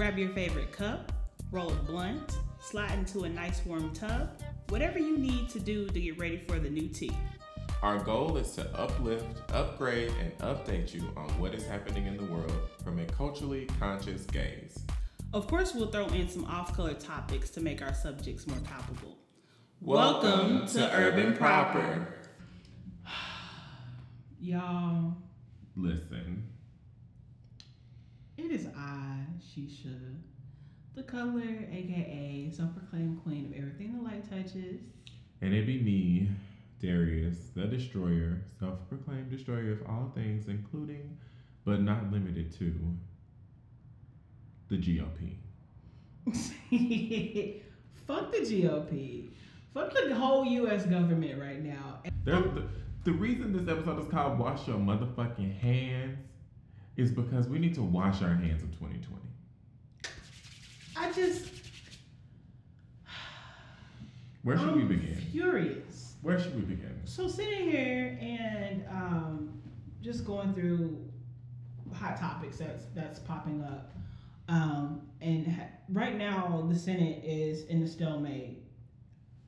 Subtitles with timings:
[0.00, 1.12] Grab your favorite cup,
[1.50, 4.30] roll a blunt, slide into a nice warm tub,
[4.70, 7.12] whatever you need to do to get ready for the new tea.
[7.82, 12.24] Our goal is to uplift, upgrade, and update you on what is happening in the
[12.32, 14.78] world from a culturally conscious gaze.
[15.34, 19.18] Of course, we'll throw in some off color topics to make our subjects more palpable.
[19.82, 22.08] Welcome, to Urban Proper.
[24.40, 25.14] Y'all,
[25.76, 26.48] Listen,
[28.38, 29.09] it is I,
[29.50, 29.96] Shisha,
[30.94, 34.80] the color, aka self proclaimed queen of everything the light touches.
[35.40, 36.28] and it be me,
[36.80, 41.16] Darius, the destroyer, self proclaimed destroyer of all things, including
[41.64, 42.74] but not limited to
[44.68, 45.34] the GOP.
[48.06, 49.30] Fuck the GOP.
[49.74, 50.84] Fuck the whole U.S.
[50.86, 52.00] government right now.
[52.24, 52.64] The,
[53.04, 56.18] the reason this episode is called Wash Your Motherfucking Hands
[56.96, 59.16] is because we need to wash our hands in 2020.
[61.00, 61.46] I just,
[64.42, 65.14] Where should we I'm begin?
[65.32, 66.16] Furious.
[66.20, 67.00] Where should we begin?
[67.06, 69.62] So sitting here and um,
[70.02, 70.98] just going through
[71.94, 73.92] hot topics that's that's popping up,
[74.48, 78.62] um, and ha- right now the Senate is in a stalemate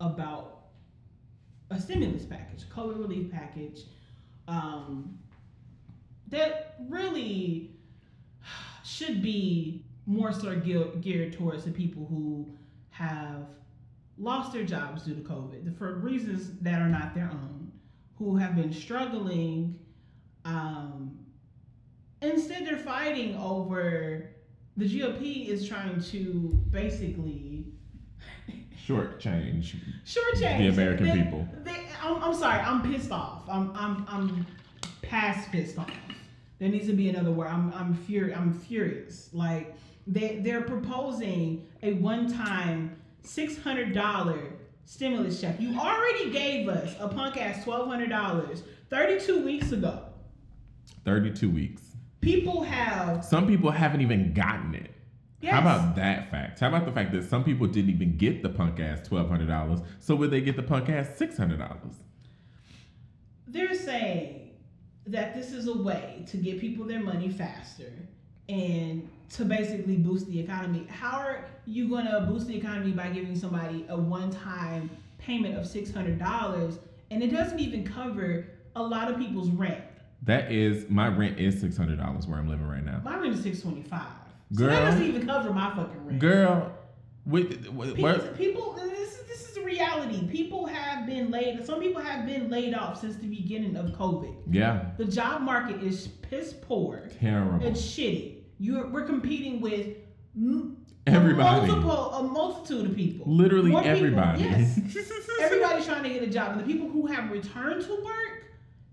[0.00, 0.68] about
[1.70, 3.82] a stimulus package, COVID relief package,
[4.48, 5.18] um,
[6.28, 7.72] that really
[8.84, 12.52] should be more so ge- geared towards the people who
[12.90, 13.46] have
[14.18, 17.70] lost their jobs due to COVID for reasons that are not their own,
[18.18, 19.78] who have been struggling.
[20.44, 21.18] Um,
[22.20, 24.26] instead, they're fighting over
[24.76, 27.66] the GOP is trying to basically
[28.84, 29.76] Short change.
[30.04, 31.48] shortchange The American They- people.
[31.62, 33.42] They, I'm, I'm sorry, I'm pissed off.
[33.48, 34.46] I'm, I'm, I'm
[35.02, 35.90] past pissed off.
[36.58, 37.48] There needs to be another word.
[37.48, 38.36] I'm, I'm furious.
[38.38, 39.30] I'm furious.
[39.32, 39.74] Like
[40.06, 44.52] they, they're proposing a one-time six hundred dollar
[44.84, 45.60] stimulus check.
[45.60, 50.04] You already gave us a punk ass twelve hundred dollars thirty-two weeks ago.
[51.04, 51.82] 32 weeks.
[52.20, 54.92] People have Some people haven't even gotten it.
[55.40, 56.60] yes, How about that fact?
[56.60, 59.84] How about the fact that some people didn't even get the punk ass $1,200?
[59.98, 61.76] So would they get the punk ass $600?
[63.48, 64.50] they're saying
[65.06, 67.92] that this is a way to get people their money faster
[68.48, 70.86] and to basically boost the economy.
[70.90, 75.64] How are you going to boost the economy by giving somebody a one-time payment of
[75.64, 76.78] $600
[77.10, 79.82] and it doesn't even cover a lot of people's rent?
[80.24, 83.00] That is, my rent is $600 where I'm living right now.
[83.04, 84.00] My rent is 625.
[84.52, 84.68] So Girl.
[84.68, 86.18] that doesn't even cover my fucking rent.
[86.18, 86.72] Girl,
[87.24, 90.26] with, with, People, people this is this is a reality.
[90.28, 91.64] People have been laid.
[91.64, 94.34] Some people have been laid off since the beginning of COVID.
[94.50, 97.08] yeah, The job market is piss poor.
[97.18, 97.64] terrible.
[97.66, 98.41] It's shitty.
[98.58, 99.88] You're we're competing with
[101.06, 101.66] Everybody.
[101.66, 103.32] multiple, a multitude of people.
[103.32, 104.42] Literally More people, everybody.
[104.44, 104.78] yes.
[105.40, 108.44] Everybody's trying to get a job, and the people who have returned to work,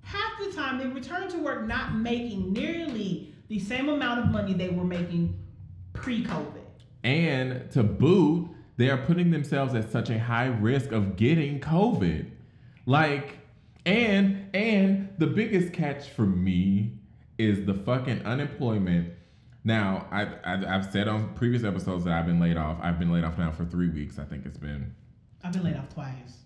[0.01, 4.53] half the time they return to work not making nearly the same amount of money
[4.53, 5.37] they were making
[5.93, 6.63] pre-COVID.
[7.03, 12.29] And to boot, they are putting themselves at such a high risk of getting COVID.
[12.87, 13.37] Like,
[13.85, 16.93] and and the biggest catch for me
[17.37, 19.13] is the fucking unemployment.
[19.63, 22.77] Now, I, I I've said on previous episodes that I've been laid off.
[22.81, 24.17] I've been laid off now for three weeks.
[24.19, 24.95] I think it's been
[25.43, 26.37] I've been laid off twice.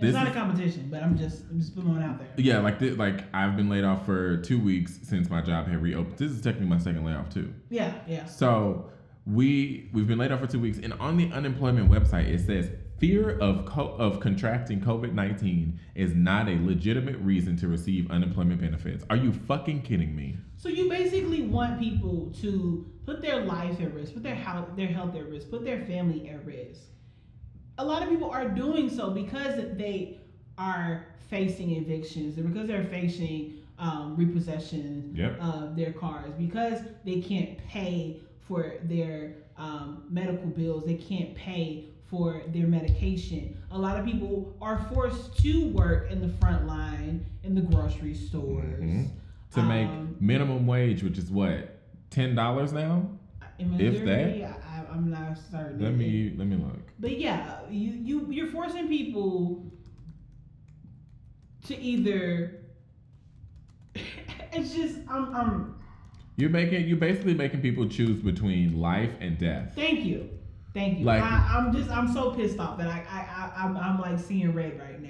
[0.00, 2.28] This It's not a competition, but I'm just I'm just putting one out there.
[2.36, 6.18] yeah, like like I've been laid off for two weeks since my job had reopened.
[6.18, 7.52] This is technically my second layoff too.
[7.68, 8.24] Yeah, yeah.
[8.26, 8.90] So
[9.26, 12.70] we we've been laid off for two weeks, and on the unemployment website it says
[12.98, 18.60] fear of co- of contracting COVID nineteen is not a legitimate reason to receive unemployment
[18.60, 19.04] benefits.
[19.10, 20.36] Are you fucking kidding me?
[20.56, 24.88] So you basically want people to put their life at risk, put their health, their
[24.88, 26.80] health at risk, put their family at risk.
[27.78, 30.18] A lot of people are doing so because they
[30.58, 35.38] are facing evictions, or because they're facing um, repossession Yep.
[35.40, 41.90] of their cars, because they can't pay for their um, medical bills, they can't pay
[42.08, 43.56] for their medication.
[43.70, 48.14] A lot of people are forced to work in the front line in the grocery
[48.14, 48.80] stores.
[48.82, 49.10] Mhm.
[49.52, 53.08] To make Um, minimum wage, which is what ten dollars now.
[53.58, 55.80] If Missouri, I, I, I'm not certain.
[55.82, 56.92] Let me let me look.
[57.00, 59.64] But yeah, you you you're forcing people
[61.66, 62.54] to either.
[64.50, 65.74] It's just I'm I'm.
[66.36, 69.72] You're making you're basically making people choose between life and death.
[69.74, 70.30] Thank you,
[70.74, 71.04] thank you.
[71.04, 74.18] Like- I, I'm just I'm so pissed off that I I, I I'm, I'm like
[74.18, 75.08] seeing red right now.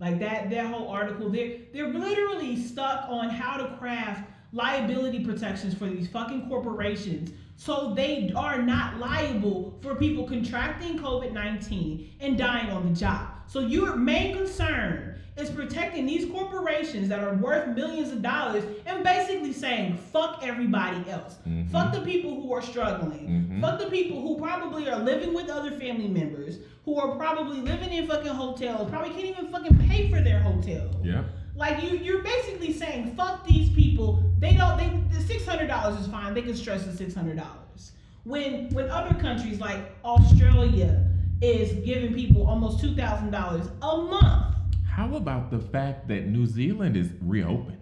[0.00, 5.74] Like that that whole article, they're they're literally stuck on how to craft liability protections
[5.74, 7.30] for these fucking corporations
[7.60, 13.30] so they are not liable for people contracting COVID 19 and dying on the job.
[13.48, 19.04] So your main concern is protecting these corporations that are worth millions of dollars and
[19.04, 21.36] basically saying fuck everybody else.
[21.46, 21.70] Mhm.
[21.70, 23.28] Fuck the people who are struggling.
[23.28, 23.60] Mhm.
[23.60, 27.92] Fuck the people who probably are living with other family members, who are probably living
[27.92, 30.88] in fucking hotels, probably can't even fucking pay for their hotel.
[31.04, 31.22] yeah
[31.54, 34.22] Like you, you're basically saying, fuck these people.
[34.38, 34.76] They don't.
[34.78, 36.34] They the six hundred dollars is fine.
[36.34, 37.92] They can stress the six hundred dollars.
[38.24, 41.04] When when other countries like Australia
[41.40, 44.54] is giving people almost two thousand dollars a month,
[44.98, 47.76] How about the fact that New Zealand is reopened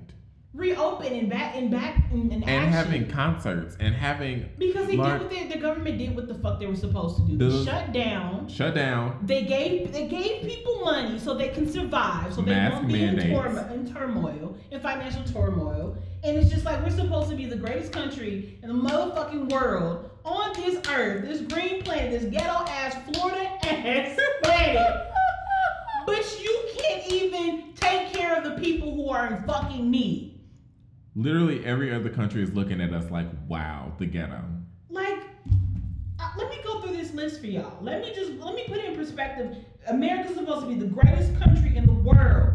[0.53, 5.31] reopen and back and back in and having concerts and having because they large- did
[5.31, 7.37] what they, the government did what the fuck they were supposed to do.
[7.39, 8.49] They The- shut down.
[8.49, 9.19] shut down?
[9.23, 13.19] They gave they gave people money so they can survive, so they won't be in,
[13.19, 15.97] in turmoil, in financial turmoil.
[16.23, 20.11] And it's just like we're supposed to be the greatest country in the motherfucking world
[20.25, 25.13] on this earth, this green planet, this ghetto ass Florida ass planet.
[26.07, 30.41] But you can't even take care of the people who are in fucking need.
[31.15, 34.41] Literally every other country is looking at us like, wow, the ghetto.
[34.91, 35.19] Like,
[36.21, 37.79] uh, let me go through this list for y'all.
[37.83, 39.57] Let me just let me put it in perspective.
[39.89, 42.55] America's supposed to be the greatest country in the world,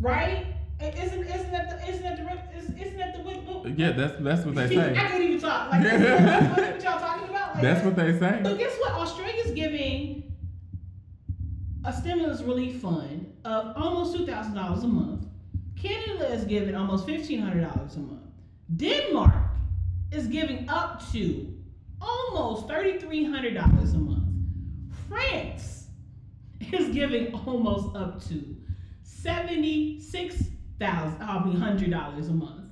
[0.00, 0.46] right?
[0.80, 4.46] Isn't isn't that the isn't that the is- isn't that the what, Yeah, that's that's
[4.46, 4.90] what they say.
[4.90, 5.70] I can't even talk.
[5.72, 7.54] Like, that's what y'all talking about?
[7.54, 8.40] Like, That's what they say.
[8.42, 8.92] But guess what?
[8.92, 10.29] Australia's giving
[11.84, 15.26] a stimulus relief fund of almost two thousand dollars a month.
[15.76, 18.20] Canada is giving almost fifteen hundred dollars a month.
[18.76, 19.34] Denmark
[20.12, 21.54] is giving up to
[22.00, 24.28] almost thirty three hundred dollars a month.
[25.08, 25.86] France
[26.72, 28.56] is giving almost up to
[29.02, 30.44] seventy six
[30.78, 32.70] thousand, I mean hundred dollars a month.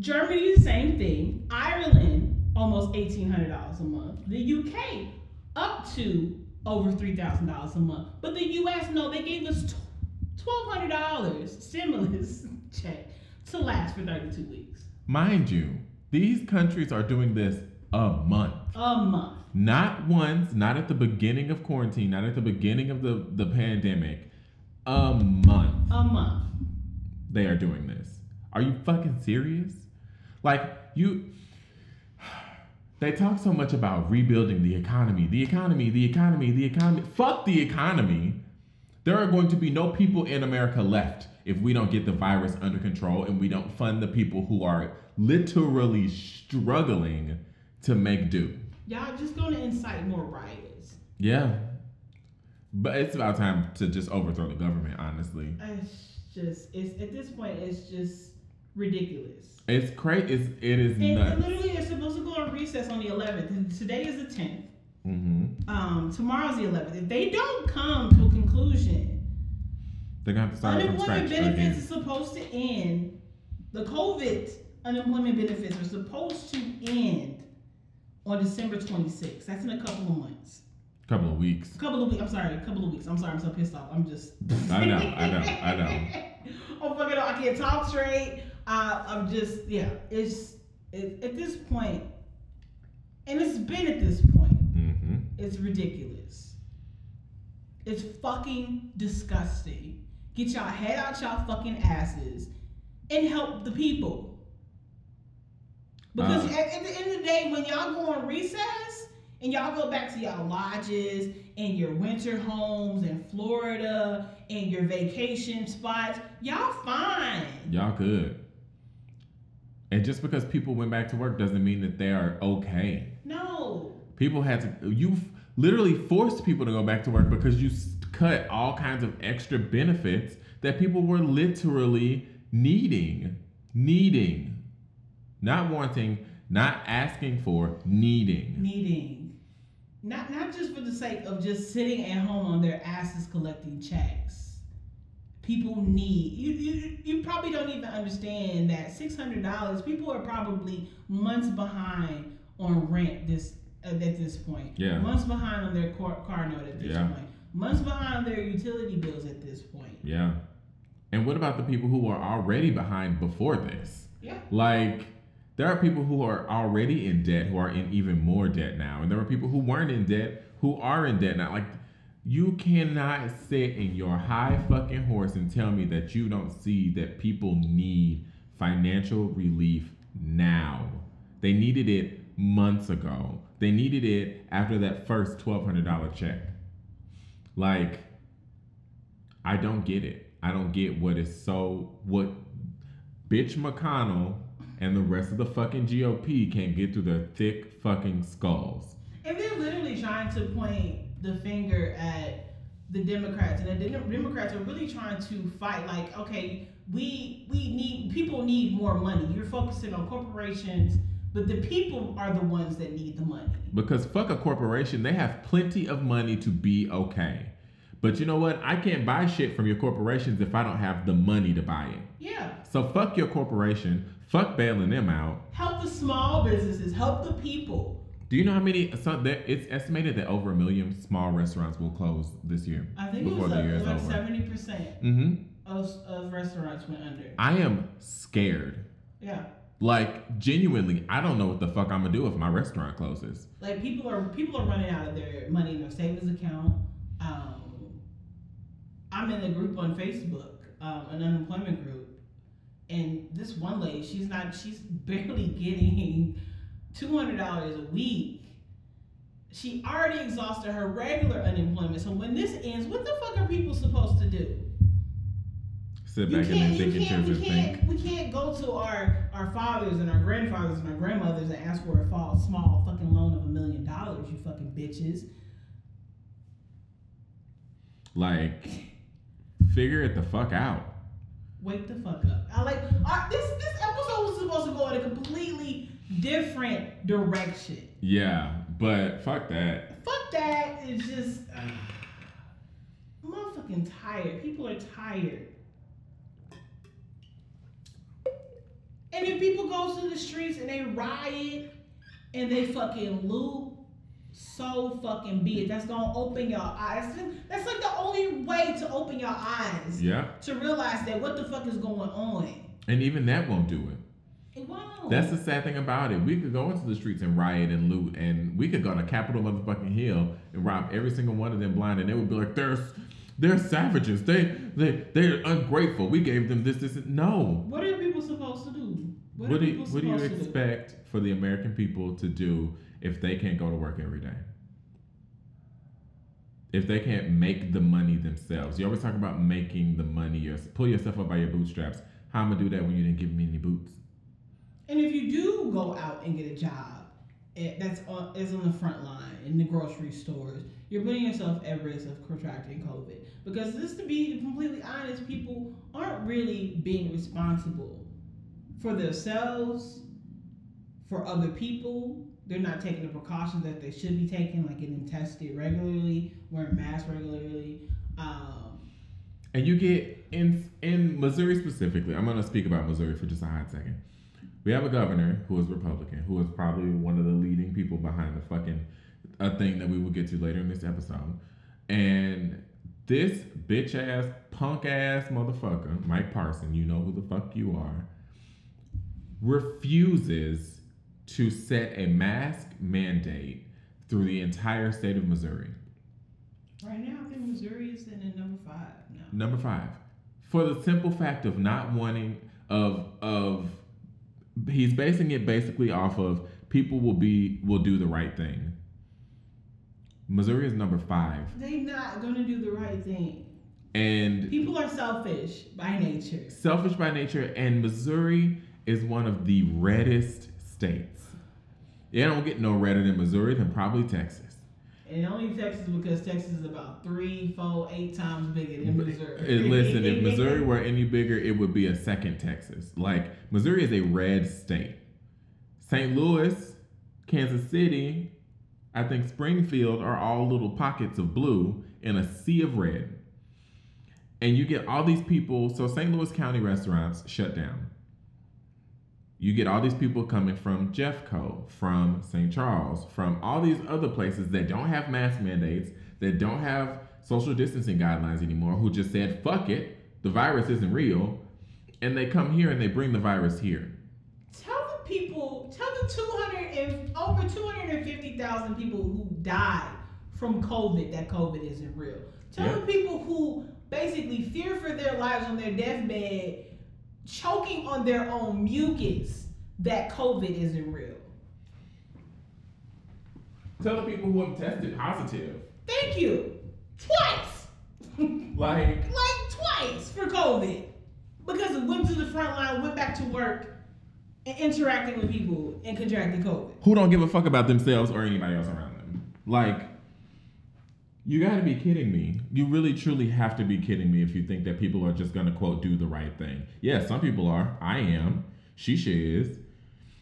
[0.00, 1.46] Germany, the same thing.
[1.50, 4.20] Ireland, almost eighteen hundred dollars a month.
[4.26, 5.06] The UK,
[5.54, 8.08] up to over three thousand dollars a month.
[8.20, 9.74] But the US, no, they gave us
[10.42, 13.08] twelve hundred dollars stimulus check
[13.50, 14.82] to last for thirty two weeks.
[15.06, 15.70] Mind you,
[16.10, 17.56] these countries are doing this
[17.92, 18.54] a month.
[18.74, 19.38] A month.
[19.52, 23.46] Not once, not at the beginning of quarantine, not at the beginning of the, the
[23.46, 24.30] pandemic.
[24.86, 26.44] A month A month.
[27.30, 28.18] they are doing this.
[28.52, 29.72] Are you fucking serious?
[30.42, 30.62] Like,
[30.94, 31.30] you.
[33.04, 37.02] They talk so much about rebuilding the economy, the economy, the economy, the economy.
[37.14, 38.32] Fuck the economy.
[39.04, 42.12] There are going to be no people in America left if we don't get the
[42.12, 47.40] virus under control and we don't fund the people who are literally struggling
[47.82, 48.58] to make do.
[48.86, 50.94] Y'all just gonna incite more riots.
[51.18, 51.56] Yeah.
[52.72, 55.54] But it's about time to just overthrow the government, honestly.
[55.60, 58.30] It's just it's at this point it's just
[58.74, 59.60] ridiculous.
[59.66, 60.34] It's crazy.
[60.34, 61.40] It's, it is And nuts.
[61.40, 62.33] literally it's supposed to go
[62.64, 63.50] recess on the eleventh.
[63.50, 64.64] And today is the tenth.
[65.06, 65.68] Mm-hmm.
[65.68, 66.96] Um, tomorrow's the eleventh.
[66.96, 69.22] If they don't come to a conclusion,
[70.24, 71.72] They're gonna have to start from unemployment scratch benefits again.
[71.72, 73.20] is supposed to end.
[73.72, 74.50] The COVID
[74.84, 77.42] unemployment benefits are supposed to end
[78.24, 79.46] on December twenty sixth.
[79.46, 80.62] That's in a couple of months.
[81.06, 81.74] couple of weeks.
[81.76, 82.22] A couple of weeks.
[82.22, 82.54] I'm sorry.
[82.54, 83.06] A couple of weeks.
[83.06, 83.32] I'm sorry.
[83.32, 83.88] I'm so pissed off.
[83.92, 84.32] I'm just.
[84.70, 86.86] I know, I know, I know.
[86.88, 87.18] I'm fucking.
[87.18, 88.42] I can't talk straight.
[88.66, 89.66] Uh, I'm just.
[89.66, 89.90] Yeah.
[90.10, 90.54] It's
[90.92, 92.04] it, at this point,
[93.26, 94.76] and it's been at this point.
[94.76, 95.16] Mm-hmm.
[95.38, 96.54] It's ridiculous.
[97.86, 100.04] It's fucking disgusting.
[100.34, 102.48] Get y'all head out y'all fucking asses
[103.10, 104.38] and help the people.
[106.14, 106.54] Because Uh.
[106.54, 109.08] at, at the end of the day, when y'all go on recess
[109.42, 114.82] and y'all go back to y'all lodges and your winter homes in Florida and your
[114.82, 117.44] vacation spots, y'all fine.
[117.70, 118.40] Y'all good.
[119.92, 123.08] And just because people went back to work doesn't mean that they are okay.
[124.16, 124.90] People had to.
[124.90, 125.16] You
[125.56, 127.70] literally forced people to go back to work because you
[128.12, 133.36] cut all kinds of extra benefits that people were literally needing,
[133.74, 134.62] needing,
[135.42, 138.56] not wanting, not asking for, needing.
[138.58, 139.24] needing
[140.04, 143.80] not not just for the sake of just sitting at home on their asses collecting
[143.80, 144.58] checks
[145.42, 151.48] people need you you, you probably don't even understand that $600 people are probably months
[151.48, 153.54] behind on rent this
[153.84, 154.98] at this point Yeah.
[154.98, 157.06] months behind on their car, car note at this Yeah.
[157.08, 160.32] point months behind on their utility bills at this point Yeah.
[161.12, 164.08] And what about the people who are already behind before this?
[164.22, 165.06] yeah Like,
[165.56, 169.02] there are people who are already in debt who are in even more debt now.
[169.02, 171.52] And there are people who weren't in debt who are in debt now.
[171.52, 171.66] Like,
[172.26, 176.90] you cannot sit in your high fucking horse and tell me that you don't see
[176.94, 178.24] that people need
[178.58, 180.88] financial relief now.
[181.42, 183.40] They needed it months ago.
[183.64, 186.38] They needed it after that first $1,200 check.
[187.56, 188.00] Like,
[189.42, 190.34] I don't get it.
[190.42, 192.28] I don't get what is so, what
[193.30, 194.34] bitch McConnell
[194.82, 198.96] and the rest of the fucking GOP can't get through their thick fucking skulls.
[199.24, 202.56] And they're literally trying to point the finger at
[202.90, 205.86] the Democrats, and the Democrats are really trying to fight.
[205.86, 209.26] Like, okay, we we need people need more money.
[209.34, 210.98] You're focusing on corporations,
[211.34, 213.50] but the people are the ones that need the money.
[213.74, 217.46] Because fuck a corporation, they have plenty of money to be okay.
[218.00, 218.60] But you know what?
[218.62, 221.86] I can't buy shit from your corporations if I don't have the money to buy
[221.86, 221.98] it.
[222.18, 224.14] Yeah, So fuck your corporation.
[224.28, 225.42] Fuck bailing them out.
[225.52, 228.00] help the small businesses, help the people.
[228.30, 228.90] Do you know how many?
[228.96, 232.86] So there, it's estimated that over a million small restaurants will close this year.
[232.98, 234.10] I think it Before was the year like over.
[234.12, 235.34] seventy percent Mm-hmm.
[235.70, 237.24] of, of restaurants went under.
[237.38, 238.86] I am scared.
[239.20, 239.44] Yeah,
[239.80, 243.48] Like genuinely, I don't know what the fuck I'm gonna do if my restaurant closes.
[243.60, 246.74] like people are people are running out of their money in their savings account.
[247.20, 248.00] Um,
[249.12, 252.08] I'm in a group on Facebook, um, an unemployment group,
[252.88, 256.40] and this one lady, she's not, she's barely getting
[256.94, 258.42] two hundred dollars a week.
[259.52, 262.00] She already exhausted her regular unemployment.
[262.00, 264.60] So when this ends, what the fuck are people supposed to do?
[266.14, 267.80] Sit You back and think in terms of think.
[267.88, 271.84] we can't go to our our fathers and our grandfathers and our grandmothers and ask
[271.84, 274.24] for a fall, small fucking loan of a million dollars.
[274.30, 275.28] You fucking bitches.
[278.14, 278.68] Like,
[279.74, 280.84] figure it the fuck out.
[281.60, 282.46] Wake the fuck up.
[282.54, 283.50] I like our, this.
[283.58, 285.90] This episode was supposed to go in a completely
[286.20, 287.88] different direction.
[288.00, 290.04] Yeah, but fuck that.
[290.04, 290.78] Fuck that.
[290.84, 291.40] It's just.
[291.52, 291.60] Uh,
[293.24, 294.42] I'm motherfucking tired.
[294.42, 295.48] People are tired.
[299.14, 301.72] And if people go to the streets and they riot
[302.34, 303.72] and they fucking loot,
[304.32, 305.68] so fucking be it.
[305.68, 307.14] That's gonna open your eyes.
[307.48, 311.44] That's like the only way to open your eyes Yeah, to realize that what the
[311.44, 312.48] fuck is going on.
[312.88, 314.58] and even that won't do it.
[314.60, 315.10] It won't.
[315.10, 316.18] That's the sad thing about it.
[316.22, 319.02] We could go into the streets and riot and loot, and we could go to
[319.04, 322.34] Capitol motherfucking Hill and rob every single one of them blind, and they would be
[322.36, 322.78] like, "They're,
[323.38, 324.22] they're savages.
[324.22, 324.44] They,
[324.76, 326.08] they, they're ungrateful.
[326.08, 329.12] We gave them this, this, no." what are people supposed to do?
[329.36, 330.34] What, are do you, what do you to do?
[330.36, 334.36] expect for the American people to do if they can't go to work every day?
[336.72, 340.48] If they can't make the money themselves, you always talk about making the money.
[340.48, 341.98] or pull yourself up by your bootstraps.
[342.32, 343.92] How am I gonna do that when you didn't give me any boots?
[344.88, 347.04] And if you do go out and get a job,
[347.78, 351.82] that's on, is on the front line in the grocery stores, you're putting yourself at
[351.82, 353.16] risk of contracting COVID.
[353.44, 358.06] Because this, to be completely honest, people aren't really being responsible
[358.80, 360.02] for themselves,
[361.08, 362.24] for other people.
[362.46, 366.76] They're not taking the precautions that they should be taking, like getting tested regularly, wearing
[366.76, 367.80] masks regularly.
[368.16, 368.78] Um,
[369.52, 372.14] And you get in in Missouri specifically.
[372.14, 374.00] I'm going to speak about Missouri for just a hot second.
[374.62, 377.96] We have a governor who is Republican, who is probably one of the leading people
[377.98, 378.86] behind the fucking
[379.40, 381.38] a thing that we will get to later in this episode.
[381.88, 382.62] And
[383.06, 388.06] this bitch ass, punk ass motherfucker, Mike Parson, you know who the fuck you are,
[389.42, 390.80] refuses
[391.26, 393.66] to set a mask mandate
[394.08, 395.70] through the entire state of Missouri.
[396.84, 399.24] right now, I think Missouri is in number five now.
[399.32, 399.88] Number five,
[400.50, 403.68] for the simple fact of not wanting of of
[404.68, 408.73] he's basing it basically off of people will be will do the right thing.
[410.28, 413.44] Missouri is number five, They're not gonna do the right thing.
[413.94, 416.48] and People are selfish by nature.
[416.48, 421.26] selfish by nature, and Missouri is one of the reddest states.
[422.12, 424.40] It don't get no redder than Missouri than probably Texas.
[425.10, 429.36] And only Texas because Texas is about three, four, eight times bigger than Missouri.
[429.64, 432.90] Uh, Listen, if Missouri were any bigger, it would be a second Texas.
[432.96, 434.96] Like Missouri is a red state.
[435.80, 436.16] St.
[436.16, 436.72] Louis,
[437.26, 438.32] Kansas City,
[438.94, 443.18] I think Springfield are all little pockets of blue in a sea of red.
[444.40, 445.74] And you get all these people.
[445.74, 446.12] So St.
[446.12, 447.90] Louis County restaurants shut down.
[449.38, 452.52] You get all these people coming from Jeffco, from St.
[452.52, 457.52] Charles, from all these other places that don't have mask mandates, that don't have social
[457.52, 461.38] distancing guidelines anymore, who just said, fuck it, the virus isn't real.
[462.00, 463.92] And they come here and they bring the virus here.
[464.52, 467.48] tell the people, tell the 200 and over
[468.44, 469.90] 250,000 people who died
[470.36, 472.18] from COVID that COVID isn't real.
[472.52, 472.74] Tell Yeah.
[472.74, 476.66] the people who basically fear for their lives on their deathbed,
[477.26, 479.46] choking on their own mucus,
[479.80, 481.14] that COVID isn't real.
[483.82, 485.56] Tell the people who have tested positive.
[485.86, 486.58] Thank you.
[486.98, 487.66] Twice.
[488.56, 490.84] Like, like twice for COVID.
[491.44, 493.73] Because it went to the front line, went back to work,
[494.46, 496.70] and interacting with people and contracting COVID.
[496.82, 499.32] who don't give a fuck about themselves or anybody else around them?
[499.46, 499.80] Like,
[501.26, 502.40] you gotta be kidding me.
[502.52, 505.32] You really truly have to be kidding me if you think that people are just
[505.32, 506.62] gonna quote do the right thing.
[506.82, 507.76] Yeah, some people are.
[507.80, 508.44] I am.
[508.76, 509.58] Shisha is.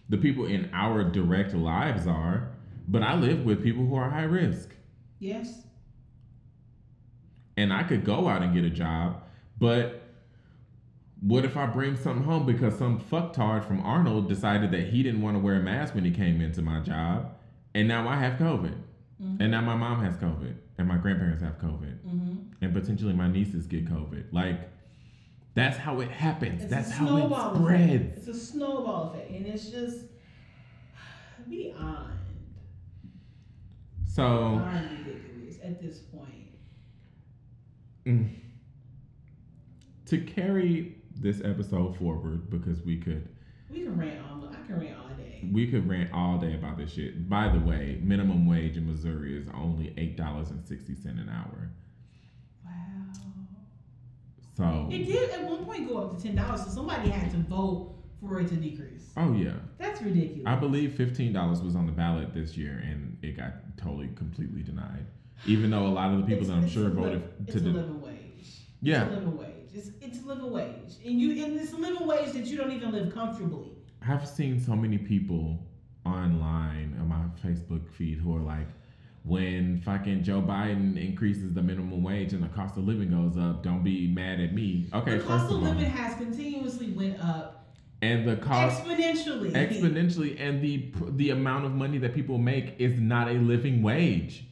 [0.08, 2.50] The people in our direct lives are.
[2.86, 4.70] But I live with people who are high risk.
[5.18, 5.62] Yes.
[7.56, 9.22] and I could go out and get a job,
[9.58, 10.01] but
[11.22, 15.22] what if I bring something home because some fucktard from Arnold decided that he didn't
[15.22, 17.34] want to wear a mask when he came into my job,
[17.74, 18.74] and now I have COVID,
[19.38, 22.34] and now my mom has COVID, and my grandparents have COVID, Mm-hmm.
[22.64, 24.32] and potentially my nieces get COVID.
[24.32, 24.68] Like,
[25.54, 26.62] that's how it happens.
[26.62, 27.92] It's that's how it spreads.
[28.04, 28.18] Effect.
[28.18, 29.98] It's a snowball effect, and it's just
[31.48, 32.12] beyond
[34.08, 36.48] So, beyond ridiculous at this point.
[38.06, 38.28] mm,
[40.06, 43.28] to carry this episode forward, because we could
[43.70, 44.48] We can rant all.
[44.52, 45.48] I can rant all day.
[45.50, 47.28] We could rant all day about this shit.
[47.28, 51.28] By the way, minimum wage in Missouri is only eight dollars and sixty cent an
[51.28, 51.70] hour.
[52.64, 52.70] Wow.
[54.56, 57.38] So, It did at one point go up to ten dollars, so somebody had to
[57.38, 59.10] vote for it to decrease.
[59.16, 60.42] oh yeah, That's ridiculous.
[60.46, 64.62] I believe fifteen dollars was on the ballot this year, and it got totally completely
[64.62, 65.06] denied.
[65.46, 67.58] Even though a lot of the people It's- that I'm sure li- voted It's to
[67.58, 68.60] a de- living wage.
[68.80, 69.04] Yeah.
[69.06, 69.48] It's a living wage.
[69.74, 72.72] It's it's a living wage, and you and it's a living wage that you don't
[72.72, 73.72] even live comfortably.
[74.06, 75.58] I've seen so many people
[76.04, 78.66] online on my Facebook feed who are like,
[79.24, 83.62] when fucking Joe Biden increases the minimum wage and the cost of living goes up,
[83.62, 84.88] don't be mad at me.
[84.92, 87.62] Okay, the cost of of all, living has continuously went up
[88.02, 89.52] and the cost exponentially.
[89.52, 94.44] exponentially and the the amount of money that people make is not a living wage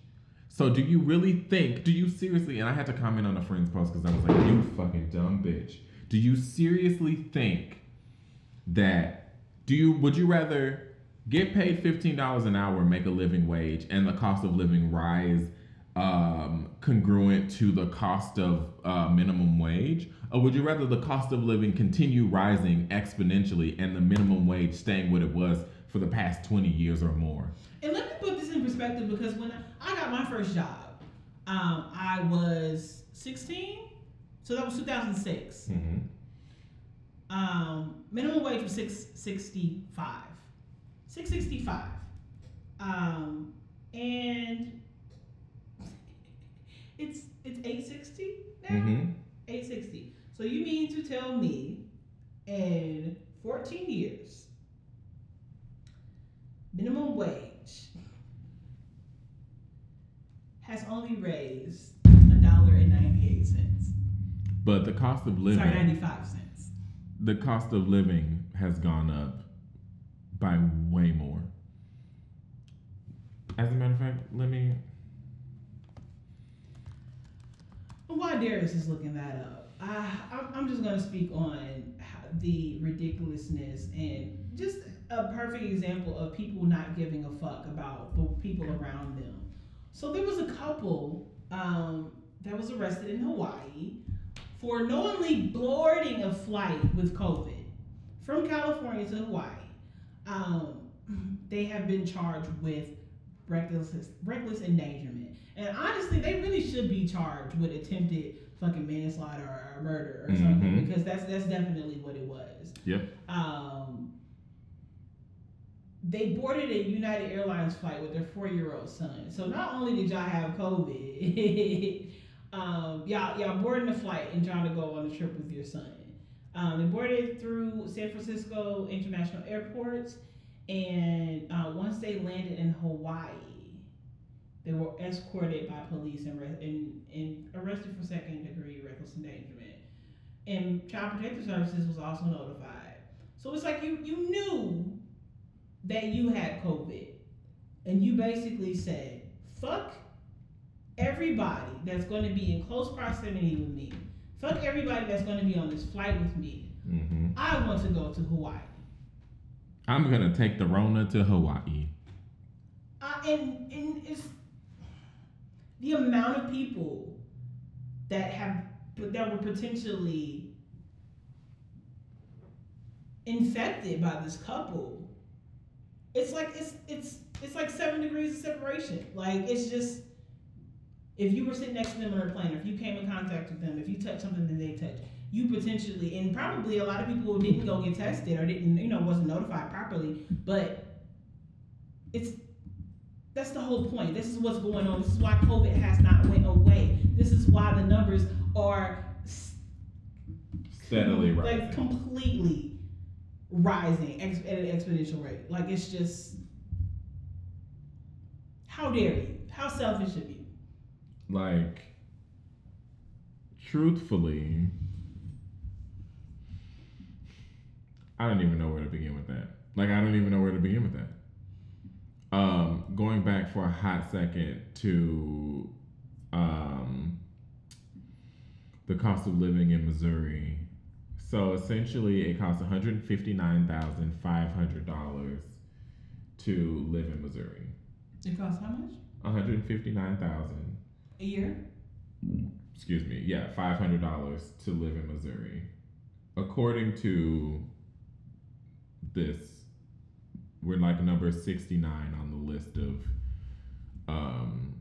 [0.60, 3.42] so do you really think do you seriously and i had to comment on a
[3.42, 5.78] friend's post because i was like you fucking dumb bitch.
[6.10, 7.80] Do you seriously think
[8.66, 10.96] that do you would you rather
[11.30, 15.46] get paid $15 an hour make a living wage and the cost of living rise
[15.96, 20.10] um, congruent to the cost of uh, minimum wage?
[20.30, 24.74] Or would you rather the cost of living continue rising exponentially and the minimum wage
[24.74, 27.50] staying what it was for the past 20 years or more?
[27.82, 31.02] And let me put in perspective because when I got my first job,
[31.46, 33.78] um, I was 16,
[34.44, 35.68] so that was 2006.
[35.68, 35.96] mm-hmm.
[37.30, 40.04] Um, minimum wage was 665.
[41.06, 41.84] 665.
[42.80, 43.54] Um,
[43.94, 44.80] and
[46.98, 48.36] it's it's 860
[48.68, 48.76] now.
[48.76, 49.10] Mm-hmm.
[49.46, 50.12] 860.
[50.36, 51.84] So you mean to tell me
[52.46, 54.46] in 14 years,
[56.74, 57.90] minimum wage
[60.70, 63.90] has only raised a dollar and 98 cents.
[64.64, 66.70] but the cost of living Sorry, 95 cents.
[67.18, 69.42] the cost of living has gone up
[70.38, 70.56] by
[70.90, 71.42] way more
[73.58, 74.72] as a matter of fact let me
[78.06, 80.10] While Darius is looking that up, I,
[80.54, 81.94] I'm just going to speak on
[82.40, 84.78] the ridiculousness and just
[85.10, 89.39] a perfect example of people not giving a fuck about the people around them.
[89.92, 92.12] So there was a couple um,
[92.44, 93.92] that was arrested in Hawaii
[94.60, 97.64] for knowingly boarding a flight with COVID
[98.24, 99.48] from California to Hawaii.
[100.26, 100.74] Um,
[101.48, 102.86] they have been charged with
[103.48, 103.92] reckless
[104.24, 105.36] reckless endangerment.
[105.56, 109.42] And honestly, they really should be charged with attempted fucking manslaughter
[109.76, 110.86] or murder or something Mhm.
[110.86, 112.72] because that's that's definitely what it was.
[112.84, 113.02] Yep.
[113.28, 113.79] Um,
[116.02, 119.30] they boarded a United Airlines flight with their four-year-old son.
[119.30, 122.12] So not only did y'all have COVID,
[122.52, 125.64] um, y'all y'all boarding the flight and trying to go on a trip with your
[125.64, 125.92] son.
[126.54, 130.16] Um, they boarded through San Francisco International Airports,
[130.68, 133.28] and uh, once they landed in Hawaii,
[134.64, 139.76] they were escorted by police and, re- and, and arrested for second degree reckless endangerment.
[140.46, 142.96] And Child Protective Services was also notified.
[143.36, 144.99] So it's like you you knew
[145.84, 147.08] that you had COVID,
[147.86, 149.22] and you basically said,
[149.60, 149.94] "Fuck
[150.98, 153.92] everybody that's going to be in close proximity with me.
[154.40, 156.72] Fuck everybody that's going to be on this flight with me.
[156.88, 157.28] mm-hmm.
[157.36, 158.58] I want to go to Hawaii."
[159.88, 161.88] i'm gonna take the rona to hawaii
[163.02, 164.22] Uh, and and it's
[165.80, 167.16] the amount of people
[168.08, 168.62] that have
[168.98, 170.52] that were potentially
[173.26, 174.99] infected by this couple.
[176.14, 179.06] It's like it's it's it's like seven degrees of separation.
[179.14, 180.02] Like it's just
[181.16, 183.50] if you were sitting next to them on a plane, if you came in contact
[183.50, 187.00] with them, if you touched something that they touched, you potentially and probably a lot
[187.00, 190.86] of people who didn't go get tested or didn't, you know, wasn't notified properly, but
[192.12, 192.30] it's
[193.34, 194.14] that's the whole point.
[194.14, 195.02] This is what's going on.
[195.02, 196.98] This is why COVID has not went away.
[197.04, 198.24] This is why the numbers
[198.56, 199.04] are
[200.86, 201.60] steadily rising.
[201.60, 202.69] like completely
[203.50, 205.50] rising ex- at an exponential rate.
[205.50, 206.36] Like it's just
[208.66, 209.38] how dare you?
[209.50, 210.36] How selfish of you?
[211.30, 211.82] like
[213.64, 214.66] truthfully
[218.18, 220.50] i don't even know where to begin with that like i don't even know where
[220.50, 225.68] to begin with that um going back for a hot second to
[226.32, 227.18] um
[228.88, 230.58] the cost of living in missouri
[231.30, 235.38] so essentially it costs $159500
[236.38, 237.66] to live in missouri
[238.24, 240.76] It costs how much 159000
[241.20, 241.56] a year?
[242.74, 245.62] excuse me, yeah, five hundred dollars to live in Missouri.
[246.36, 247.62] According to
[249.14, 249.64] this,
[250.62, 253.06] we're like number sixty nine on the list of
[254.08, 254.74] um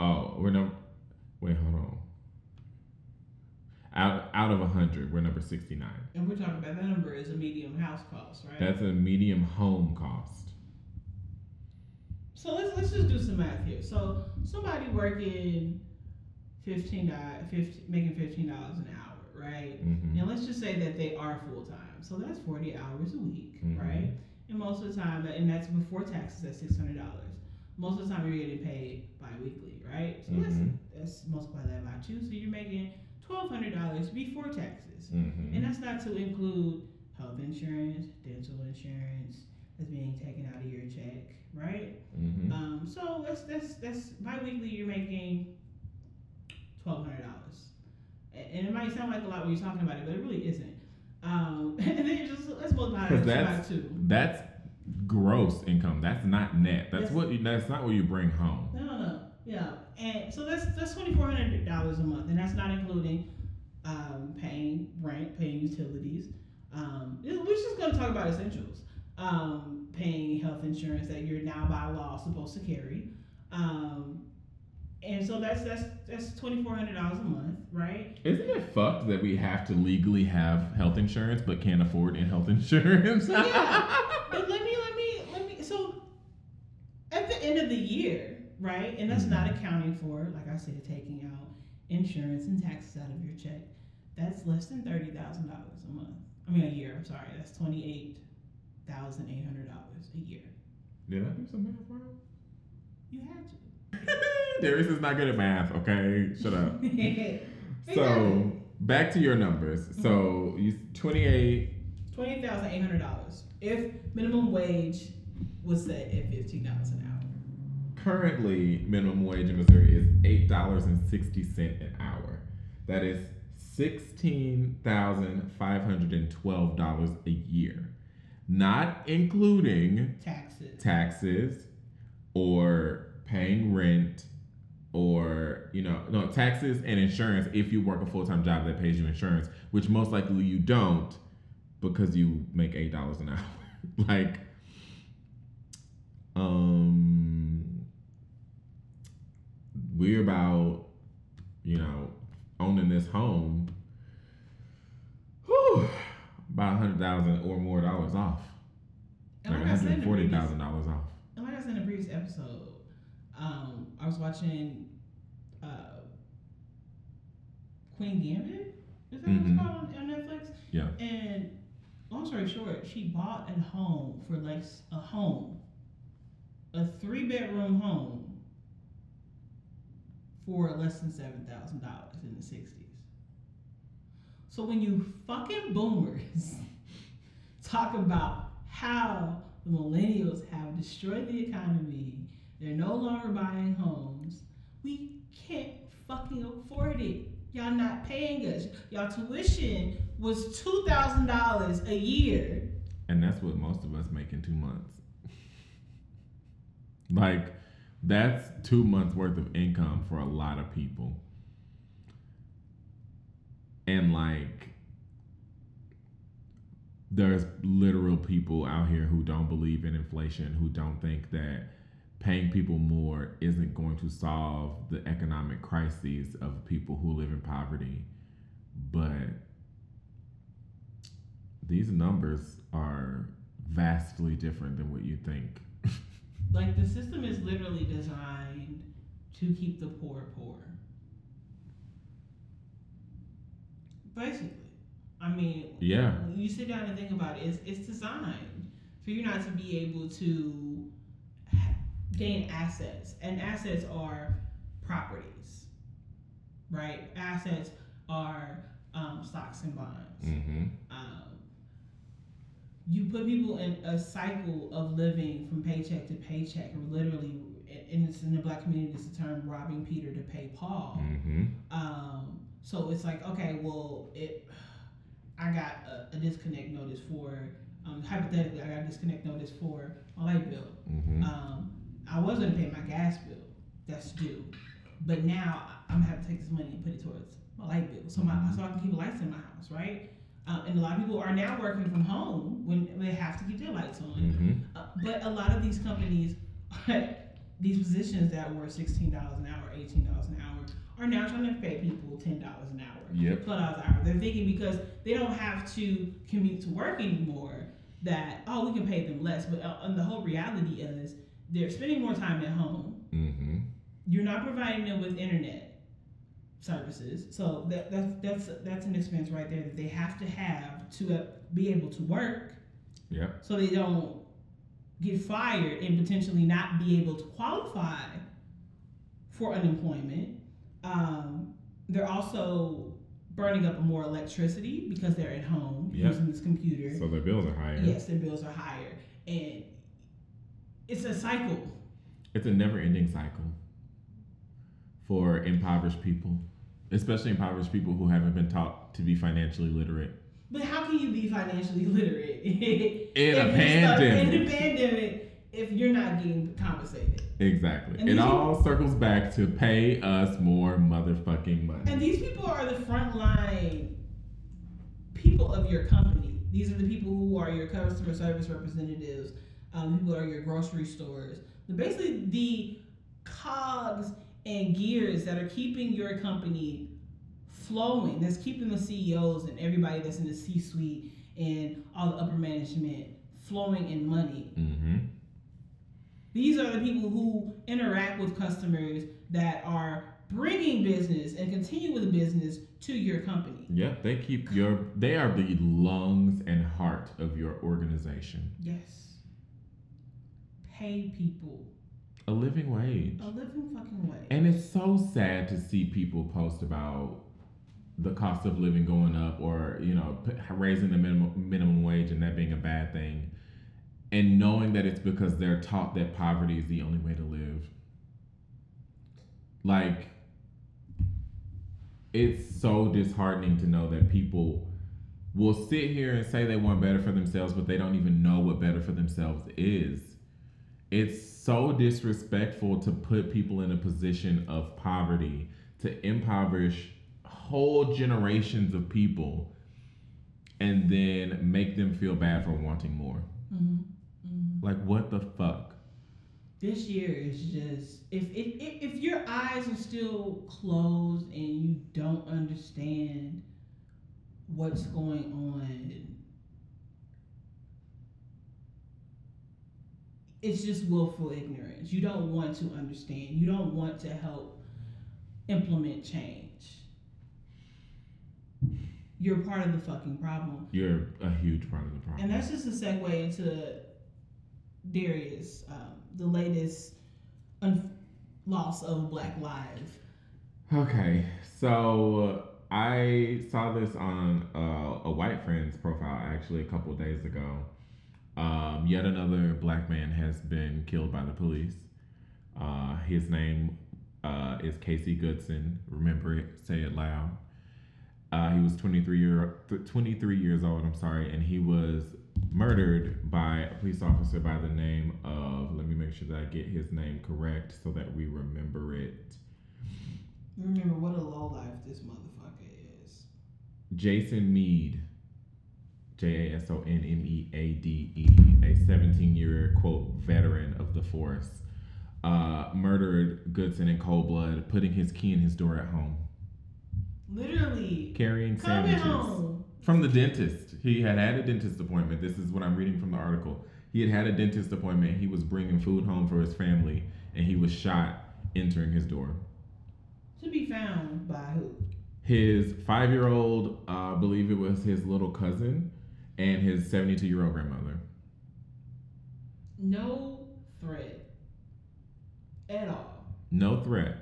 [0.00, 0.74] oh, we're number
[1.40, 1.98] wait, hold on.
[3.96, 5.90] Out out of hundred, we're number sixty nine.
[6.14, 8.58] And we're talking about that number is a medium house cost, right?
[8.58, 10.48] That's a medium home cost.
[12.34, 13.80] So let's let's just do some math here.
[13.82, 15.80] So somebody working
[16.64, 19.80] fifteen dollars, 15, making fifteen dollars an hour, right?
[19.84, 20.16] Mm-hmm.
[20.16, 21.78] Now let's just say that they are full time.
[22.02, 23.78] So that's forty hours a week, Mhm.
[23.80, 24.10] right?
[24.48, 27.20] And most of the time, and that's before taxes, that's six hundred dollars.
[27.78, 30.16] Most of the time, you're getting paid bi-weekly, right?
[30.26, 30.72] So let's Mhm.
[30.98, 32.20] let's multiply that by two.
[32.20, 32.90] So you're making
[33.26, 35.54] twelve hundred dollars before taxes, Mm-hmm.
[35.54, 36.82] and that's not to include
[37.18, 39.36] health insurance, dental insurance
[39.78, 41.98] that's being taken out of your check, right?
[42.18, 42.52] Mm-hmm.
[42.52, 45.54] Um, so that's that's that's bi-weekly you're making
[46.82, 47.68] twelve hundred dollars,
[48.34, 50.46] and it might sound like a lot when you're talking about it, but it really
[50.48, 50.74] isn't.
[51.22, 53.90] Um, and then just let's multiply that that's by two.
[54.06, 54.42] that's
[55.06, 56.00] gross income.
[56.00, 56.88] That's not net.
[56.92, 57.12] That's Yes.
[57.12, 58.68] what that's not what you bring home.
[59.46, 63.30] Yeah, and so that's that's twenty four hundred dollars a month, and that's not including
[63.84, 66.28] um, paying rent, paying utilities.
[66.74, 68.80] Um, we're just gonna talk about essentials.
[69.18, 73.08] Um, paying health insurance that you're now by law supposed to carry.
[73.52, 74.22] Um,
[75.04, 78.16] and so that's that's that's twenty four hundred dollars a month, right?
[78.24, 82.24] Isn't it fucked that we have to legally have health insurance but can't afford in
[82.28, 83.28] health insurance?
[83.28, 83.96] Yeah.
[84.30, 86.02] But let me let me let me so
[87.12, 88.96] at the end of the year, right?
[88.98, 89.58] And that's not mm-hmm.
[89.58, 91.48] accounting for, like I said, taking out
[91.90, 93.60] insurance and taxes out of your check.
[94.16, 96.16] That's less than thirty thousand dollars a month.
[96.46, 97.26] I mean a year, I'm sorry.
[97.36, 98.18] That's twenty eight
[98.88, 100.40] thousand eight hundred dollars a year.
[101.08, 102.20] Did I do some math wrong?
[103.10, 104.60] You had to.
[104.62, 105.74] Darius is not good at math.
[105.74, 106.82] Okay, shut up.
[107.94, 109.88] So back to your numbers.
[109.88, 110.02] Mm-hmm.
[110.02, 111.74] So you twenty eight.
[112.14, 113.42] twenty thousand eight hundred dollars.
[113.60, 115.08] If minimum wage
[115.62, 117.14] was set at fifteen dollars an hour.
[118.04, 122.38] Currently, minimum wage in Missouri is eight dollars and sixty cent an hour.
[122.86, 127.88] That is sixteen thousand five hundred and twelve dollars a year,
[128.46, 130.82] not including Taxes.
[130.82, 131.66] taxes
[132.34, 134.24] or paying rent
[134.92, 138.98] or you know no taxes and insurance if you work a full-time job that pays
[139.00, 141.16] you insurance which most likely you don't
[141.80, 143.44] because you make eight dollars an hour
[144.08, 144.38] like
[146.36, 147.03] um
[149.96, 150.84] we're about
[151.62, 152.10] you know
[152.60, 153.68] owning this home
[155.46, 155.86] whew,
[156.52, 158.40] about a hundred thousand or more dollars off
[159.44, 161.04] And like like I said in $140,000 off
[161.36, 162.68] And like I said in a previous episode,
[163.38, 164.88] um, I was watching
[165.62, 166.00] uh,
[167.96, 168.74] Queen Gambit.
[169.12, 169.50] Is that what Mhm.
[169.50, 170.48] it's called on Netflix?
[170.72, 170.88] Yeah.
[170.98, 171.50] And
[172.10, 175.58] long story short, she bought a home for like a home,
[176.72, 178.23] a three bedroom home,
[180.46, 182.84] for less than seven thousand dollars in the sixties.
[184.50, 186.54] So when you fucking boomers
[187.64, 192.14] talk about how the millennials have destroyed the economy,
[192.60, 194.42] they're no longer buying homes,
[194.84, 195.72] we can't
[196.06, 197.22] fucking afford it.
[197.52, 198.66] Y'all not paying us.
[198.90, 202.68] Y'all tuition was two thousand dollars a year.
[203.08, 204.90] And that's what most of us make in two months.
[207.10, 207.52] like,
[208.06, 211.20] that's two months worth of income for a lot of people.
[213.86, 214.70] And like,
[217.10, 221.66] there's literal people out here who don't believe in inflation, who don't think that
[222.18, 227.40] paying people more isn't going to solve the economic crises of people who live in
[227.40, 228.02] poverty.
[228.90, 229.28] But
[231.62, 233.28] these numbers are
[233.70, 235.60] vastly different than what you think.
[236.52, 238.82] Like the system is literally designed
[239.40, 240.56] to keep the poor poor.
[244.14, 244.50] Basically.
[245.20, 246.14] I mean, Yeah.
[246.28, 248.70] you sit down and think about it, it's, it's designed
[249.02, 250.90] for you not to be able to
[252.16, 253.14] gain assets.
[253.22, 254.36] And assets are
[254.86, 255.66] properties,
[256.70, 257.10] right?
[257.16, 257.70] Assets
[258.08, 260.24] are um, stocks and bonds.
[260.24, 260.64] Mm-hmm.
[260.90, 261.33] Um,
[262.86, 267.40] you put people in a cycle of living from paycheck to paycheck, literally,
[267.90, 271.02] and it's in the black community, it's the term robbing Peter to pay Paul.
[271.02, 271.44] Mm-hmm.
[271.70, 274.46] Um, so it's like, okay, well, it,
[275.38, 277.48] I got a, a disconnect notice for,
[277.86, 280.68] um, hypothetically, I got a disconnect notice for my light bill.
[280.90, 281.22] Mm-hmm.
[281.22, 281.70] Um,
[282.10, 283.38] I was gonna pay my gas bill,
[283.88, 284.44] that's due,
[285.06, 287.92] but now I'm gonna have to take this money and put it towards my light
[287.92, 290.10] bill, so my so I can keep lights in my house, right?
[290.46, 293.44] Um, and a lot of people are now working from home when they have to
[293.44, 294.14] keep their lights on.
[294.20, 294.78] Mm-hmm.
[294.78, 296.36] Uh, but a lot of these companies,
[297.60, 300.64] these positions that were sixteen dollars an hour, eighteen dollars an hour,
[300.98, 303.44] are now trying to pay people ten dollars an hour, Yep.
[303.44, 304.00] twelve dollars an hour.
[304.04, 307.54] They're thinking because they don't have to commute to work anymore
[308.02, 309.46] that oh we can pay them less.
[309.46, 311.14] But uh, and the whole reality is
[311.48, 313.02] they're spending more time at home.
[313.14, 313.58] Mm-hmm.
[314.06, 315.63] You're not providing them with internet
[316.64, 320.88] services, so that, that's that's that's an expense right there that they have to have
[320.98, 321.22] to uh,
[321.52, 322.52] be able to work
[323.10, 323.38] Yep.
[323.42, 324.16] so they don't
[325.02, 328.00] get fired and potentially not be able to qualify
[329.28, 330.40] for unemployment.
[330.82, 331.54] Um,
[331.88, 332.94] they're also
[333.32, 336.06] burning up more electricity because they're at home Yep.
[336.12, 336.96] using this computer.
[336.98, 337.80] So their bills are higher.
[337.84, 338.92] yes, their bills are higher,
[339.26, 339.64] and
[340.88, 341.58] it's a cycle.
[342.32, 343.44] It's a never-ending cycle
[345.06, 346.38] for impoverished people,
[346.90, 350.10] especially impoverished people who haven't been taught to be financially literate.
[350.50, 354.48] But how can you be financially literate In a if in pandemic.
[354.48, 357.22] a pandemic if you're not getting compensated?
[357.40, 357.98] Exactly.
[357.98, 361.82] And it all circles back to pay us more motherfucking money.
[361.86, 363.96] And these people are the frontline
[365.14, 366.40] people of your company.
[366.52, 369.32] These are the people who are your customer service representatives.
[369.72, 371.38] Um, people are your grocery stores.
[371.66, 372.78] They're basically the
[373.24, 374.12] cogs
[374.46, 376.90] and gears that are keeping your company
[377.50, 378.20] flowing.
[378.20, 383.06] That's keeping the CEOs and everybody that's in the C-suite and all the upper management
[383.40, 384.52] flowing in money.
[384.58, 384.96] mm-hmm.
[386.32, 392.10] These are the people who interact with customers that are bringing business and continue with
[392.10, 393.66] business to your company.
[393.70, 394.80] Yep, they keep your.
[394.96, 398.50] They are the lungs and heart of your organization.
[398.60, 399.12] Yes.
[400.72, 401.64] Pay people
[402.26, 403.20] A living wage.
[403.20, 404.26] a living fucking way.
[404.30, 407.20] And it's so sad to see people post about
[407.98, 412.10] the cost of living going up or, you know, p- raising the minimum, minimum wage
[412.10, 413.30] and that being a bad thing.
[414.10, 417.68] And knowing that it's because they're taught that poverty is the only way to live.
[419.62, 420.08] Like,
[422.12, 424.70] it's so disheartening to know that people
[425.34, 428.38] will sit here and say they want better for themselves, but they don't even know
[428.38, 430.00] what better for themselves is.
[430.90, 436.88] It's so disrespectful to put people in a position of poverty, to impoverish
[437.24, 439.54] whole generations of people,
[440.60, 443.22] and then make them feel bad for wanting more.
[443.50, 443.76] hmm
[444.26, 445.74] hmm Like, what the fuck?
[446.60, 451.76] This year is just if, if if if your eyes are still closed and you
[451.92, 453.42] don't understand
[454.46, 456.13] what's going on,
[460.44, 461.90] it's just willful ignorance.
[461.90, 463.30] You don't want to understand.
[463.30, 464.62] You don't want to help
[465.48, 466.80] implement change.
[469.18, 470.68] You're part of the fucking problem.
[470.70, 472.22] You're a huge part of the problem.
[472.22, 473.76] And that's just a segue into
[474.92, 476.94] Darius, um, the latest
[477.62, 477.96] un-
[478.46, 479.92] loss of Black lives.
[480.74, 481.24] Okay,
[481.58, 487.64] so I saw this on uh, a white friend's profile actually a couple days ago.
[488.36, 491.74] Um, yet another black man has been killed by the police.
[492.60, 493.78] Uh, his name
[494.24, 495.78] uh, is Casey Goodson.
[495.88, 497.36] Remember it, say it loud.
[498.32, 500.82] Uh, he was 23 year 23 years old.
[500.82, 502.02] I'm sorry, and he was
[502.50, 505.76] murdered by a police officer by the name of.
[505.76, 509.36] Let me make sure that I get his name correct so that we remember it.
[510.56, 513.24] Remember what a low life this motherfucker is.
[513.94, 515.00] Jason Meade.
[516.16, 518.28] J A S O N M E A D E,
[518.64, 521.48] a 17 year quote veteran of the force,
[522.22, 526.16] uh, murdered Goodson in cold blood, putting his key in his door at home,
[527.32, 528.12] Literally.
[528.16, 529.64] carrying sandwiches home.
[529.80, 530.76] from the dentist.
[530.82, 532.20] He had had a dentist appointment.
[532.20, 533.64] This is what I'm reading from the article.
[533.92, 535.18] He had had a dentist appointment.
[535.18, 538.20] He was bringing food home for his family, and he was shot
[538.56, 539.34] entering his door.
[540.42, 541.74] To be found by who?
[542.22, 545.90] his five year old, uh, I believe it was his little cousin,
[546.38, 547.98] and his 72 year old grandmother.
[549.78, 550.46] No
[550.80, 551.30] threat
[552.68, 553.24] at all.
[553.50, 554.16] No threat.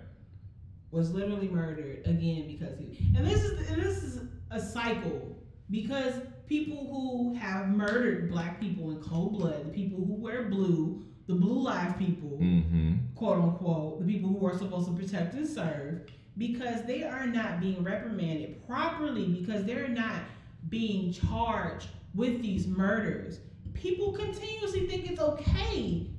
[0.91, 2.99] Was literally murdered again because he.
[3.17, 4.21] And this is and this is
[4.51, 5.39] a cycle
[5.71, 6.15] because
[6.47, 11.35] people who have murdered black people in cold blood, the people who wear blue, the
[11.35, 12.95] blue lives people, Mm-hmm.
[13.15, 16.03] quote unquote, the people who are supposed to protect and serve,
[16.37, 20.21] because they are not being reprimanded properly, because they're not
[20.69, 23.41] being charged with these murders.
[23.75, 26.11] People continuously think it's okay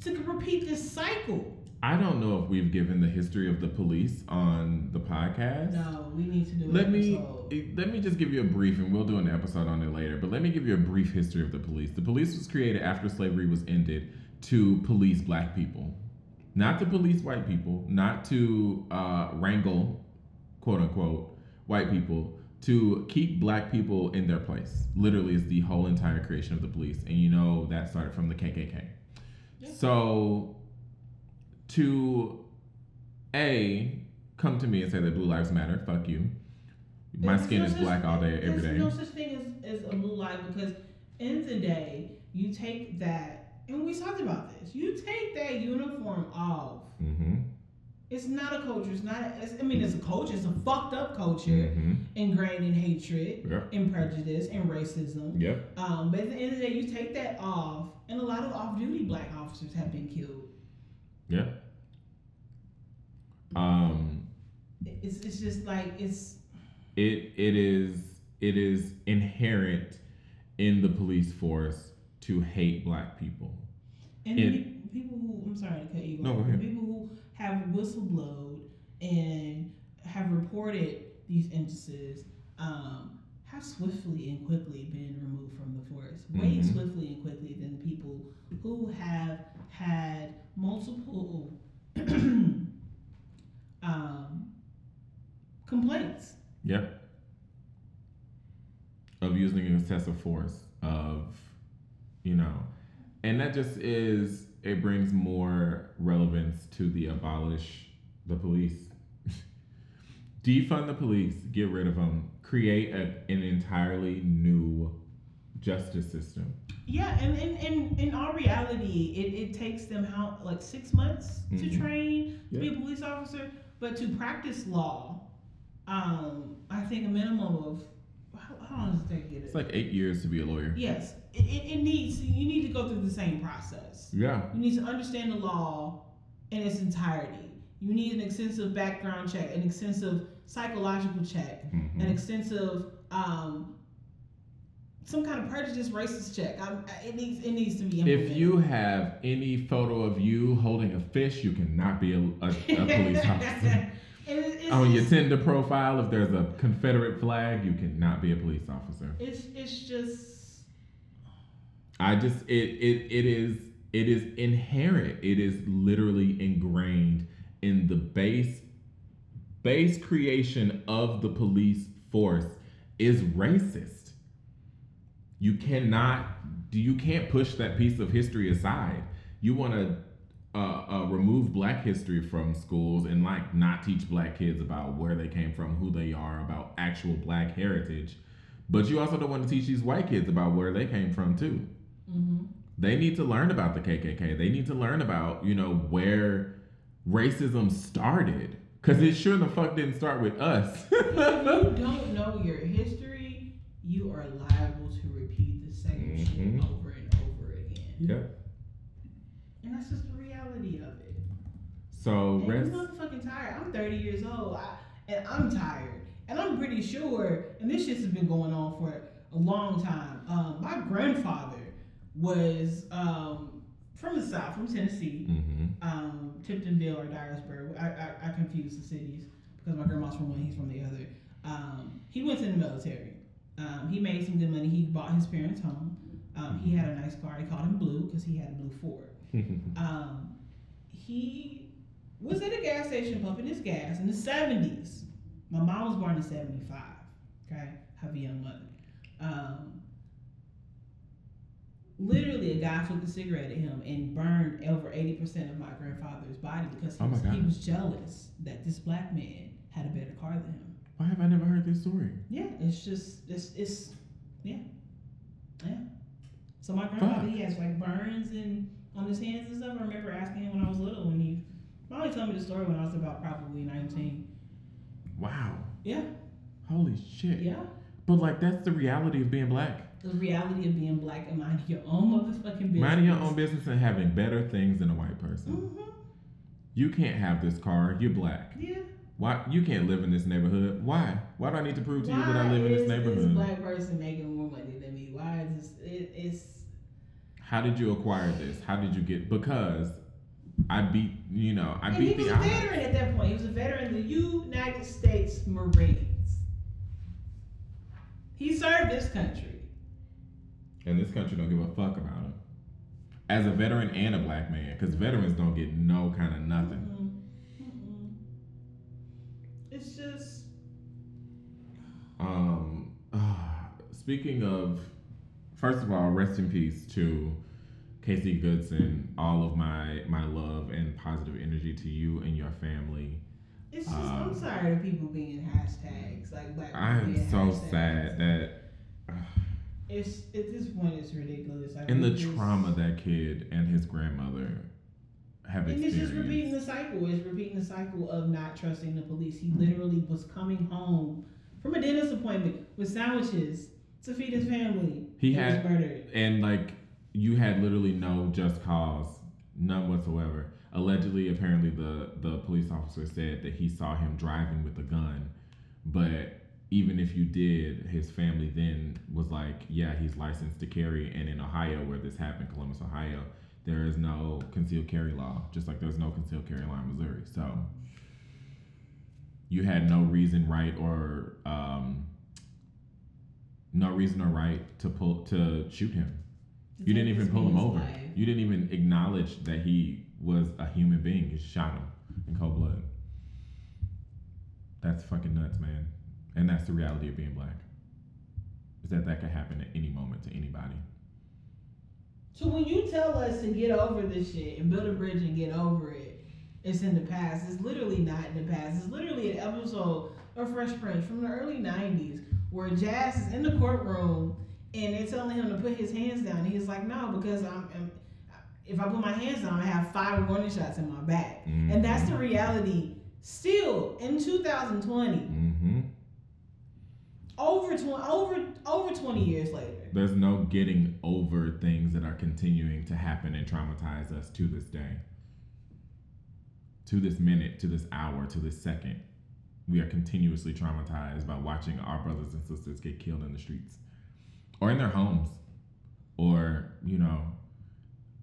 [0.00, 1.50] to repeat this cycle.
[1.82, 5.72] I don't know if we've given the history of the police on the podcast.
[5.74, 7.72] No, we need to do an Let me episode.
[7.76, 10.16] let me just give you a brief, and we'll do an episode on it later.
[10.16, 11.90] But let me give you a brief history of the police.
[11.94, 15.92] The police was created after slavery was ended to police black people,
[16.54, 20.02] not to police white people, not to uh, wrangle,
[20.62, 24.86] quote unquote, white people, to keep black people in their place.
[24.96, 28.28] Literally, is the whole entire creation of the police, and you know that started from
[28.28, 28.84] the KKK.
[29.60, 29.68] Yeah.
[29.72, 30.56] So,
[31.68, 32.44] to
[33.34, 33.98] a
[34.36, 36.30] come to me and say that blue lives matter, fuck you.
[37.18, 38.78] My There's skin no is black all day, every day.
[38.78, 40.74] There's no such thing as, as a blue life because
[41.18, 44.74] in the day, you take that, and we talked about this.
[44.74, 46.82] You take that uniform off.
[47.02, 47.34] Mm-hmm.
[48.10, 48.90] It's not a culture.
[48.92, 49.16] It's not.
[49.22, 50.34] A, it's, I mean, it's a culture.
[50.34, 51.92] It's a fucked up culture Mm-hmm.
[52.14, 53.68] ingrained in hatred, Yep.
[53.72, 55.40] in prejudice, and racism.
[55.40, 55.56] Yeah.
[55.76, 58.44] Um, but at the end of the day, you take that off, and a lot
[58.44, 60.48] of off-duty black officers have been killed.
[61.28, 61.46] Yeah.
[63.56, 64.26] Um.
[65.02, 66.36] It's, it's just like it's
[66.96, 67.96] It it is
[68.40, 69.98] it is inherent
[70.58, 71.90] in the police force
[72.22, 73.54] to hate black people.
[74.26, 76.36] And It- people who I'm sorry to cut you No, off.
[76.38, 76.60] go ahead.
[76.60, 76.83] People
[77.44, 78.60] have whistleblowed
[79.02, 79.70] and
[80.02, 82.24] have reported these instances
[82.58, 86.24] um, have swiftly and quickly been removed from the force.
[86.34, 86.72] Way Mhm.
[86.72, 88.24] swiftly and quickly than people
[88.62, 91.58] who have had multiple
[93.82, 94.52] um,
[95.66, 96.34] complaints.
[96.64, 97.02] Yep.
[99.20, 101.26] Of using excessive force, of,
[102.24, 102.54] you know,
[103.22, 107.86] and that just is, it brings more relevance to the abolish
[108.26, 108.88] the police.
[110.42, 114.90] Defund the police, get rid of them, create a, an entirely new
[115.60, 116.52] justice system.
[116.86, 121.40] Yeah, and in, in, in all reality, it, it takes them how like six months
[121.50, 121.78] to Mhm.
[121.78, 123.50] train to be a police officer,
[123.80, 125.20] but to practice law,
[125.86, 127.84] um, I think a minimum of
[128.68, 129.36] how, long does it take to?
[129.36, 130.74] It's like eight years to be a lawyer.
[130.76, 134.10] yes, it, it, it needs you need to go through the same process.
[134.12, 134.42] Yeah.
[134.54, 136.04] You need to understand the law
[136.50, 137.50] in its entirety.
[137.80, 142.00] You need an extensive background check, an extensive psychological check, Mhm.
[142.00, 143.74] an extensive um,
[145.04, 146.60] some kind of prejudice racist check.
[146.60, 146.72] i
[147.06, 148.30] it needs it needs to be implemented.
[148.30, 152.48] If you have any photo of you holding a fish, you cannot be a, a,
[152.48, 153.92] a police officer.
[154.26, 158.32] And it- it's On your Tinder profile, if there's a Confederate flag, you cannot be
[158.32, 159.14] a police officer.
[159.18, 160.34] It's it's just
[162.00, 163.58] I just it it it is
[163.92, 165.22] it is inherent.
[165.22, 167.26] It is literally ingrained
[167.62, 168.60] in the base
[169.62, 172.46] base creation of the police force
[172.98, 174.10] is racist.
[175.38, 176.26] You cannot
[176.72, 179.04] you can't push that piece of history aside.
[179.40, 179.96] You want to
[180.54, 185.14] uh, uh, remove black history from schools and like not teach black kids about where
[185.14, 188.16] they came from, who they are, about actual black heritage.
[188.70, 191.36] But you also don't want to teach these white kids about where they came from
[191.36, 191.66] too.
[192.10, 192.46] mhm.
[192.78, 194.36] They need to learn about the KKK.
[194.36, 196.54] They need to learn about you know where
[197.08, 200.86] racism started, because it sure the fuck didn't start with us.
[200.92, 203.52] if you don't know your history,
[203.84, 206.58] you are liable to repeat the same shit Mhm.
[206.78, 207.84] over and over again.
[208.00, 208.22] yeah.
[209.62, 210.04] And that's just
[210.76, 211.14] of it.
[211.90, 212.72] So And rest.
[212.72, 213.54] I'm motherfucking tired.
[213.60, 214.76] I'm 30 years old, I,
[215.08, 216.02] and I'm tired.
[216.28, 219.02] And I'm pretty sure, and this shit has been going on for
[219.32, 220.22] a long time.
[220.28, 221.58] Um, my grandfather
[222.18, 223.62] was um,
[223.94, 227.78] from the South, from Tennessee, hmm um, Tiptonville or Dyersburg.
[227.82, 229.24] I, I, I confuse the cities
[229.62, 231.06] because my grandma's from one, he's from the other.
[231.44, 233.14] Um, he went to the military.
[233.58, 234.68] Um, he made some good money.
[234.68, 235.96] He bought his parents' home.
[236.36, 237.36] Um, he had a nice car.
[237.38, 239.08] He called him Blue because he had a blue Ford.
[241.06, 241.70] He
[242.20, 245.02] was at a gas station pumping his gas in the 70s.
[245.50, 246.80] My mom was born in 75.
[247.46, 247.68] Okay,
[248.00, 248.60] have a young mother.
[249.20, 249.82] Um,
[251.98, 256.36] literally, a guy took a cigarette at him and burned over 80% of my grandfather's
[256.36, 260.14] body because he, Oh was, he was jealous that this black man had a better
[260.20, 260.74] car than him.
[260.96, 262.10] Why have I never heard this story?
[262.30, 263.90] Yeah, it's just, it's, it's
[264.42, 264.56] yeah.
[265.64, 265.76] Yeah.
[266.60, 269.76] So my grandfather, he has like burns and on his hands and stuff.
[269.78, 271.44] I remember asking him when I was little, when he
[271.88, 274.28] probably told me the story when I was about probably 19.
[275.18, 275.52] Wow.
[275.82, 276.02] Yeah,
[276.68, 277.40] Holy shit.
[277.40, 277.56] yeah.
[278.06, 280.00] But like that's the reality of being black.
[280.02, 282.80] The reality of being black and minding your own motherfucking business.
[282.80, 285.52] Minding your own business and having better things than a white person.
[285.52, 285.90] Mm-hmm.
[286.74, 287.96] You can't have this car.
[288.00, 288.52] You're black.
[288.58, 288.78] Yeah.
[289.16, 290.84] Why you can't live in this neighborhood?
[290.84, 291.16] Why?
[291.38, 293.34] Why do I need to prove to you that I live in is this neighborhood?
[293.34, 295.10] black person making more money than me?
[295.12, 295.70] Why is this?
[295.84, 296.53] It, it's
[297.54, 298.60] How did you acquire this?
[298.66, 299.28] How did you get?
[299.30, 299.92] Because
[300.68, 302.46] I beat, you know, I and he beat was the a odds.
[302.48, 303.28] veteran at that point.
[303.28, 306.38] He was a veteran of the United States Marines.
[308.34, 309.60] He served this country.
[310.84, 312.34] And this country don't give a fuck about him.
[313.28, 317.22] As a veteran and a black man, because veterans don't get no kind of nothing.
[317.60, 317.64] Mm-mm.
[317.64, 318.14] Mm-mm.
[319.70, 320.46] It's just
[322.18, 322.94] Um,
[323.92, 324.80] speaking of,
[325.56, 327.36] first of all, rest in peace to
[328.02, 329.12] Casey Goodson.
[329.18, 333.20] All of my my love and positive energy to you and your family.
[333.72, 336.70] it's just Um, I'm tired of people being hashtags like black.
[336.74, 337.70] I am so hashtags.
[337.70, 338.50] sad that
[339.88, 341.74] It's at this point it's ridiculous.
[341.74, 344.60] Like in the trauma that kid and his grandmother
[345.48, 345.68] have experienced.
[345.68, 347.06] And it's just repeating the cycle.
[347.08, 349.38] It's repeating the cycle of not trusting the police.
[349.38, 351.24] He literally was coming home
[351.62, 353.68] from a dentist appointment with sandwiches
[354.04, 355.03] to feed his family.
[355.18, 356.04] He had- murdered.
[356.14, 356.72] And like
[357.12, 359.18] you had literally no just cause,
[359.56, 360.52] none whatsoever.
[360.72, 365.30] Allegedly, apparently the the police officer said that he saw him driving with a gun,
[365.86, 366.40] but
[366.70, 371.12] even if you did, his family then was like, yeah, he's licensed to carry.
[371.14, 373.22] And in Ohio, where this happened, Columbus, Ohio,
[373.64, 377.22] there is no concealed carry law, just like there's no concealed carry law in Missouri.
[377.32, 377.44] So
[379.48, 382.06] you had no reason, right, or um,
[383.74, 386.16] no reason or right to pull to shoot him.
[386.82, 387.78] You didn't even pull him over.
[387.80, 388.00] life.
[388.14, 391.28] You didn't even acknowledge that he was a human being.
[391.30, 391.82] You shot him
[392.28, 392.82] in cold blood.
[394.80, 395.88] That's fucking nuts, man.
[396.36, 397.56] And that's the reality of being black.
[398.84, 400.76] Is that that could happen at any moment to anybody.
[402.32, 405.36] So when you tell us to get over this shit and build a bridge and
[405.36, 406.26] get over it,
[406.62, 407.46] it's in the past.
[407.48, 408.82] It's literally not in the past.
[408.82, 413.42] It's literally an episode of Fresh Prince from the early '90s where Jazz is in
[413.42, 414.36] the courtroom
[414.72, 416.38] and they're telling him to put his hands down.
[416.38, 417.90] And he's like, "No, because I'm, I'm
[418.66, 421.84] if I put my hands down, I have five warning shots in my back." And
[421.84, 422.94] that's the reality.
[423.22, 425.80] Still in 2020, Mm-hmm.
[427.38, 429.88] over 20, over over 20 years later.
[429.92, 434.64] There's no getting over things that are continuing to happen and traumatize us to this
[434.64, 434.96] day.
[436.86, 439.00] To this minute, to this hour, to this second.
[439.68, 443.78] We are continuously traumatized by watching our brothers and sisters get killed in the streets
[444.60, 445.30] or in their homes
[446.16, 447.22] or, you know,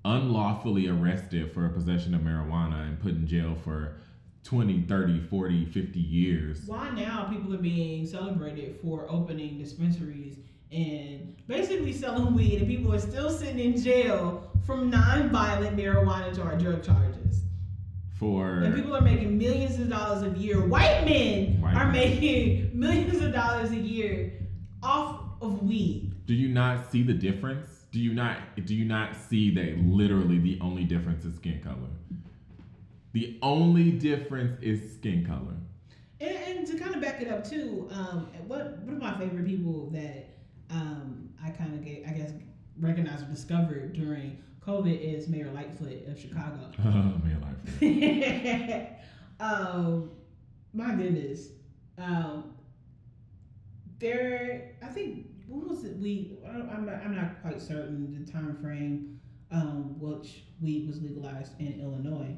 [0.05, 3.97] unlawfully arrested for a possession of marijuana and put in jail for
[4.43, 6.63] 20, 30, 40, 50 years.
[6.65, 10.37] Why now people are being celebrated for opening dispensaries
[10.71, 16.55] and basically selling weed, and people are still sitting in jail from non-violent marijuana char-
[16.57, 17.20] drug charges.
[18.21, 20.63] For And people are making millions of dollars a year.
[20.67, 21.93] White men White are men.
[21.93, 24.33] making millions of dollars a year
[24.83, 26.13] off of weed.
[26.27, 27.67] Do you not see the difference?
[27.91, 31.89] Do you not do you not see that literally the only difference is skin color?
[33.13, 35.57] The only difference is skin color.
[36.19, 39.47] And, and to kind of back it up too, um, what one of my favorite
[39.47, 40.37] people that
[40.69, 42.33] um, I kind of get, I guess,
[42.79, 46.69] recognized or discovered during COVID is Mayor Lightfoot of Chicago.
[46.83, 48.87] Man, life.
[49.39, 50.11] um,
[50.73, 51.47] my goodness,
[51.97, 52.53] um,
[53.99, 54.75] there.
[54.83, 55.97] I think what was it?
[55.97, 56.37] We.
[56.47, 59.19] I'm not, I'm not quite certain the time frame,
[59.51, 62.35] um, which weed was legalized in Illinois,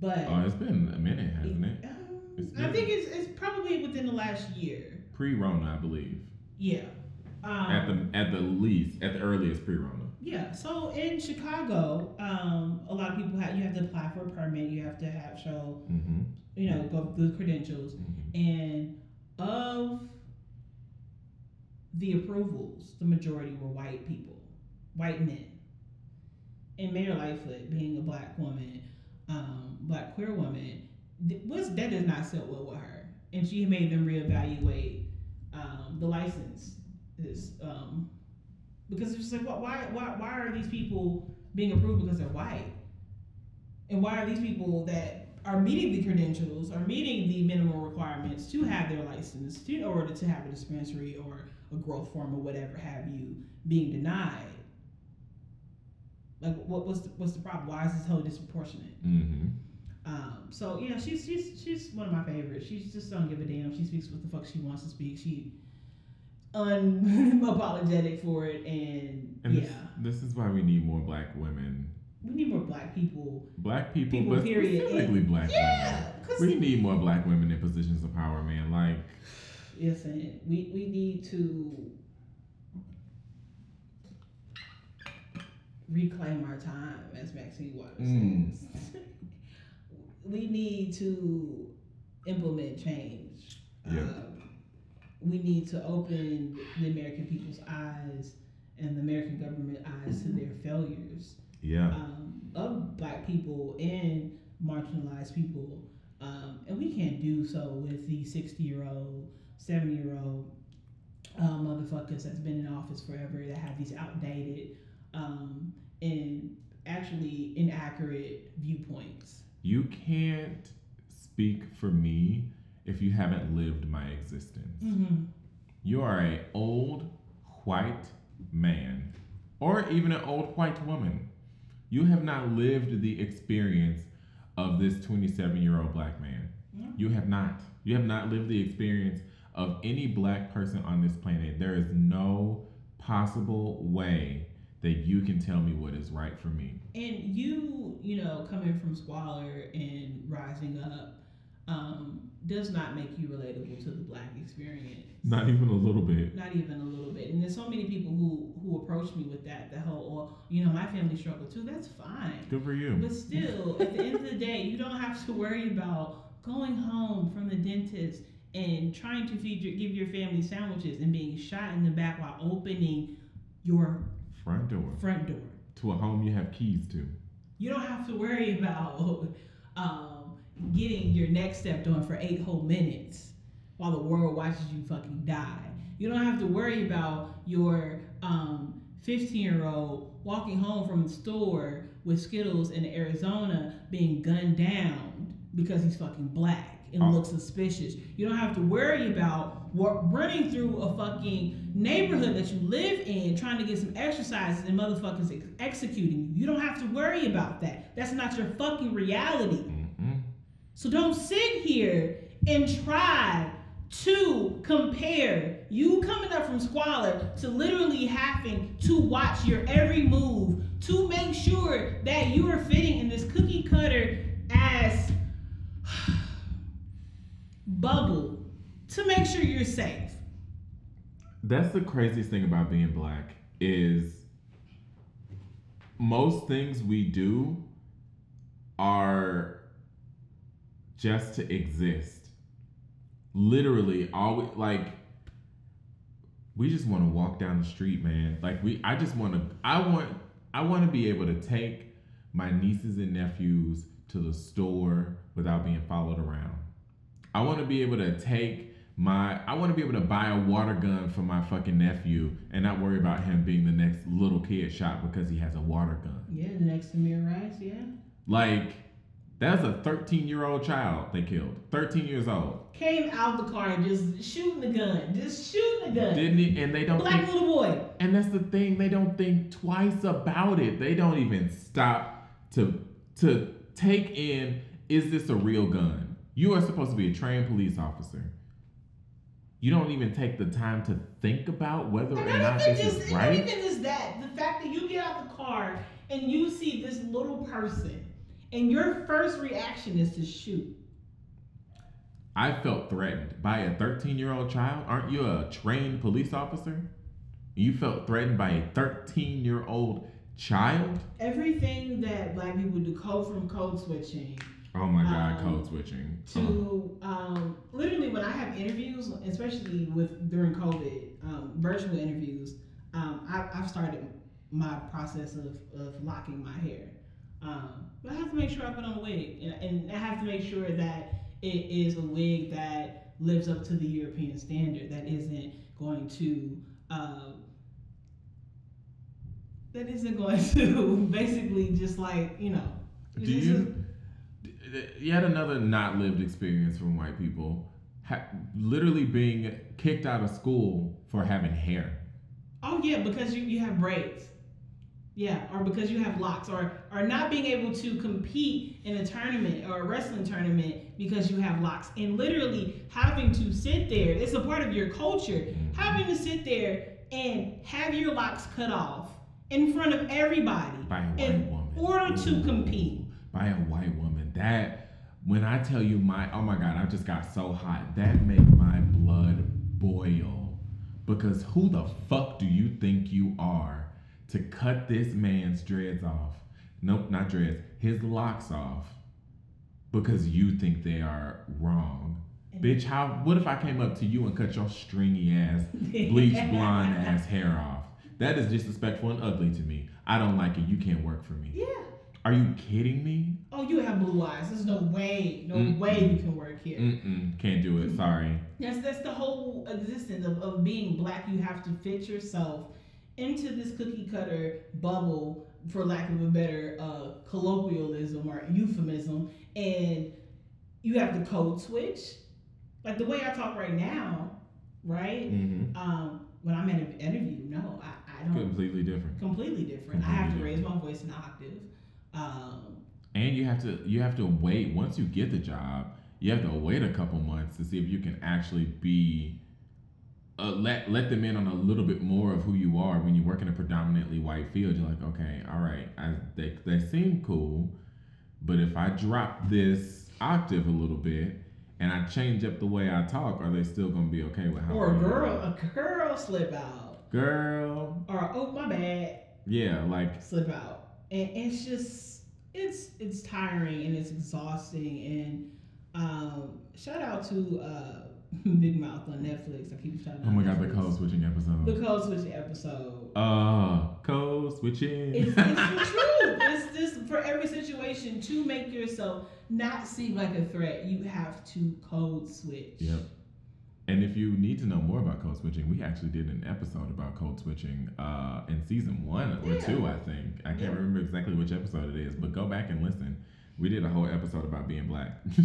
[0.00, 1.84] but Oh, it's been a minute, hasn't it?
[1.84, 4.92] um, I think it's it's probably within the last year.
[5.12, 6.20] Pre-Rona, I believe.
[6.58, 6.82] Yeah.
[7.42, 10.03] Um, At the at the least, at the earliest pre-Rona.
[10.24, 14.22] Yeah, so in Chicago, um, a lot of people have you have to apply for
[14.26, 14.70] a permit.
[14.70, 16.22] You have to have show, Mm-hmm.
[16.56, 17.92] you know, go through the credentials.
[17.94, 18.34] mm-hmm.
[18.34, 19.00] And
[19.38, 20.08] of
[21.94, 24.36] the approvals, the majority were white people,
[24.96, 25.46] white men.
[26.78, 28.82] And Mayor Lightfoot, being a black woman,
[29.28, 30.88] um, black queer woman,
[31.46, 35.04] was that does not sit well with her, and she made them reevaluate
[35.52, 36.72] um, the license.
[37.22, 38.10] Is um,
[38.90, 42.28] because it's just like what, why why why are these people being approved because they're
[42.28, 42.72] white,
[43.90, 48.50] and why are these people that are meeting the credentials, are meeting the minimum requirements
[48.50, 51.38] to have their license, to, in order to have a dispensary or
[51.72, 53.36] a growth farm or whatever have you,
[53.68, 54.32] being denied.
[56.40, 57.68] Like, what, what's the, what's the problem?
[57.68, 59.06] Why is this so disproportionate?
[59.06, 59.48] Mm-hmm.
[60.06, 62.66] Um, so yeah, she's she's she's one of my favorites.
[62.66, 63.74] She's just don't give a damn.
[63.74, 65.16] She speaks what the fuck she wants to speak.
[65.16, 65.52] She
[66.54, 69.72] unapologetic for it, and, And yeah, this,
[70.14, 71.90] this is why we need more black women.
[72.22, 73.46] we need more black people.
[73.58, 74.86] Black people, People, but period.
[74.88, 76.40] specifically black Yeah, women.
[76.40, 78.70] We need more black women in positions of power, man.
[78.70, 78.98] Like,
[79.78, 81.90] listen, we we need to
[85.88, 88.56] reclaim our time, as Maxine Waters Mm.
[88.56, 88.90] says.
[90.24, 91.68] we need to
[92.26, 93.58] implement change.
[93.90, 94.02] Yep.
[94.02, 94.33] Um,
[95.24, 98.32] we need to open the American people's eyes
[98.78, 105.34] and the American government eyes to their failures yeah, um, of black people and marginalized
[105.34, 105.82] people.
[106.20, 110.50] Um, and we can't do so with the 60 year old, 70 year old
[111.38, 114.76] uh, motherfuckers that's been in office forever that have these outdated
[115.12, 115.72] um,
[116.02, 116.56] and
[116.86, 119.42] actually inaccurate viewpoints.
[119.62, 120.70] you can't
[121.08, 122.44] speak for me
[122.86, 124.78] if you haven't lived my existence.
[124.82, 125.24] Mm-hmm.
[125.82, 127.10] You are a old
[127.64, 128.06] white
[128.52, 129.14] man,
[129.60, 131.28] or even an old white woman.
[131.90, 134.00] You have not lived the experience
[134.56, 136.48] of this 27 year old black man.
[136.76, 136.86] Yeah.
[136.96, 137.60] You have not.
[137.84, 139.20] You have not lived the experience
[139.54, 141.58] of any black person on this planet.
[141.58, 142.66] There is no
[142.98, 144.46] possible way
[144.82, 146.80] that you can tell me what is right for me.
[146.94, 151.14] And you, you know, coming from squalor and rising up
[151.68, 155.06] um, does not make you relatable to the black experience.
[155.24, 156.34] Not even a little bit.
[156.36, 157.30] Not even a little bit.
[157.30, 159.70] And there's so many people who who approach me with that.
[159.72, 161.62] The whole, well, you know, my family struggled too.
[161.62, 162.46] That's fine.
[162.50, 162.96] Good for you.
[163.00, 166.76] But still, at the end of the day, you don't have to worry about going
[166.76, 168.22] home from the dentist
[168.54, 172.20] and trying to feed your, give your family sandwiches and being shot in the back
[172.20, 173.16] while opening
[173.64, 173.98] your
[174.44, 175.40] Front door front door.
[175.76, 177.08] to a home you have keys to.
[177.58, 179.26] You don't have to worry about
[179.76, 180.13] um,
[180.74, 183.32] getting your neck stepped on for eight whole minutes
[183.76, 185.58] while the world watches you fucking die.
[185.98, 191.08] You don't have to worry about your um, 15 year old walking home from the
[191.08, 197.10] store with Skittles in Arizona being gunned down because he's fucking black and Oh.
[197.10, 197.94] looks suspicious.
[198.16, 203.36] You don't have to worry about running through a fucking neighborhood that you live in
[203.36, 206.40] trying to get some exercise and motherfuckers ex- executing you.
[206.40, 207.96] You don't have to worry about that.
[207.96, 209.64] That's not your fucking reality.
[210.74, 213.50] So don't sit here and try
[214.02, 220.62] to compare you coming up from squalor to literally having to watch your every move
[220.80, 225.12] to make sure that you are fitting in this cookie cutter ass
[227.66, 228.44] bubble
[228.88, 230.10] to make sure you're safe.
[231.44, 234.12] That's the craziest thing about being black is
[235.98, 237.62] most things we do
[238.78, 239.53] are
[240.96, 242.28] just to exist.
[243.34, 244.92] Literally, always like
[246.56, 248.38] we just want to walk down the street, man.
[248.42, 249.56] Like we, I just want to.
[249.64, 250.08] I want.
[250.52, 251.96] I want to be able to take
[252.32, 256.56] my nieces and nephews to the store without being followed around.
[257.34, 260.28] I want to be able to take my I want to be able to buy
[260.28, 264.06] a water gun for my fucking nephew and not worry about him being the next
[264.06, 266.24] little kid shot because he has a water gun.
[266.30, 267.74] Yeah, the next Tamir Rice, yeah.
[268.28, 268.72] Like
[269.44, 271.54] that's a 13 year old child they killed.
[271.70, 272.60] 13 years old.
[272.72, 275.14] Came out the car and just shooting the gun.
[275.14, 276.14] Just shooting the gun.
[276.14, 276.60] Didn't he?
[276.62, 277.80] And they don't Black think, little boy.
[278.00, 280.78] and that's the thing they don't think twice about it.
[280.80, 282.80] They don't even stop to
[283.20, 286.16] to take in is this a real gun?
[286.34, 288.24] You are supposed to be a trained police officer.
[289.60, 292.80] You don't even take the time to think about whether or And not not this
[292.80, 293.34] just, is and not right.
[293.48, 294.20] even just that.
[294.20, 295.78] The fact that you get out the car
[296.10, 298.04] and you see this little person,
[298.52, 300.76] and your first reaction is to shoot.
[302.36, 304.84] I felt threatened by a 13 year old child.
[304.88, 306.82] Aren't you a trained police officer?
[307.54, 310.98] You felt threatened by a 13 year old child?
[311.20, 314.38] Everything that black people do, code from code switching,
[314.76, 316.18] Oh my god, Um, code switching.
[316.34, 316.40] Oh.
[316.40, 322.56] to um, literally when I have interviews, especially with during COVID, um, virtual interviews,
[322.92, 324.04] um, I, I've started
[324.50, 326.88] my process of, of locking my hair.
[327.42, 329.96] Um, but I have to make sure I put on a wig, and, and I
[329.96, 334.38] have to make sure that it is a wig that lives up to the European
[334.38, 336.58] standard, that isn't going to.
[336.90, 337.44] Um,
[339.72, 342.72] that isn't going to basically just like you know.
[343.18, 343.84] Do you?
[345.00, 347.72] Yet another not lived experience from white people.
[348.04, 352.00] Ha- literally being kicked out of school for having hair.
[352.62, 354.24] Oh yeah, because you, you have braids.
[355.14, 359.06] Yeah, or because you have locks, or or not being able to compete in a
[359.06, 364.12] tournament or a wrestling tournament because you have locks, and literally having to sit there.
[364.12, 365.32] It's a part of your culture.
[365.32, 365.72] Mm-hmm.
[365.72, 369.10] Having to sit there and have your locks cut off
[369.50, 371.68] in front of everybody by a white in woman.
[371.76, 373.00] order to compete.
[373.32, 374.32] By a white woman.
[374.36, 377.96] That when I tell you my oh my god, I just got so hot.
[377.96, 380.58] That made my blood boil.
[381.06, 383.90] Because who the fuck do you think you are
[384.28, 386.36] to cut this man's dreads off?
[386.84, 387.62] Nope, not dreads.
[387.78, 388.86] His locks off.
[389.90, 392.22] Because you think they are wrong.
[392.60, 396.34] Bitch, how what if I came up to you and cut your stringy ass bleach
[396.50, 397.84] blonde ass hair off.
[398.18, 399.88] That is disrespectful and ugly to me.
[400.06, 400.68] I don't like it.
[400.68, 401.52] You can't work for me.
[401.54, 401.64] Yeah.
[402.24, 403.38] Are you kidding me?
[403.50, 404.50] Oh, you have blue eyes.
[404.50, 405.78] There's no way, no Mm-mm.
[405.78, 406.78] way you can work here.
[406.78, 407.38] Mm-mm.
[407.38, 407.96] Can't do it.
[407.96, 408.38] Sorry.
[408.60, 411.26] That's that's the whole existence of, of being black.
[411.28, 412.68] You have to fit yourself
[413.16, 420.12] into this cookie cutter bubble, for lack of a better uh, colloquialism or euphemism, and
[420.82, 422.00] you have to code switch.
[422.84, 424.30] Like the way I talk right now,
[424.84, 425.32] right?
[425.32, 425.76] Mm-hmm.
[425.76, 428.34] Um, when I'm in an interview, no, I, I don't.
[428.34, 429.18] Completely different.
[429.18, 430.04] Completely different.
[430.04, 431.60] I have to Completely raise my voice an octave.
[432.12, 432.76] Um,
[433.14, 435.86] And you have to you have to wait once you get the job.
[436.20, 439.40] You have to wait a couple months to see if you can actually be.
[440.36, 443.14] Uh, let let them in on a little bit more of who you are when
[443.14, 444.76] you work in a predominantly white field.
[444.76, 447.70] You're like, okay, all right, I, they they seem cool,
[448.42, 451.36] but if I drop this octave a little bit
[451.78, 454.64] and I change up the way I talk, are they still gonna be okay with
[454.64, 454.74] how?
[454.74, 460.48] or a girl, a girl slip out, girl, or oh my bad, yeah, like slip
[460.50, 460.88] out.
[461.12, 462.22] And it's just
[462.54, 465.04] it's it's tiring and it's exhausting.
[465.06, 465.50] And
[465.94, 468.00] um shout out to uh
[468.60, 471.64] big mouth on netflix i keep shouting oh my god, the code switching episode.
[471.66, 475.14] the code switch episode Uh, code switching.
[475.14, 480.34] it's, it's the truth it's just for every situation to make yourself not seem like
[480.36, 483.00] a threat you have to code switch Yep.
[483.86, 486.88] And if you need to know more about code switching, we actually did an episode
[486.88, 489.60] about code switching uh, in season one or Yeah.
[489.60, 490.40] two, I think.
[490.46, 490.68] I can't Yeah.
[490.68, 493.22] remember exactly which episode it is, but go back and listen.
[493.58, 495.20] We did a whole episode about being black.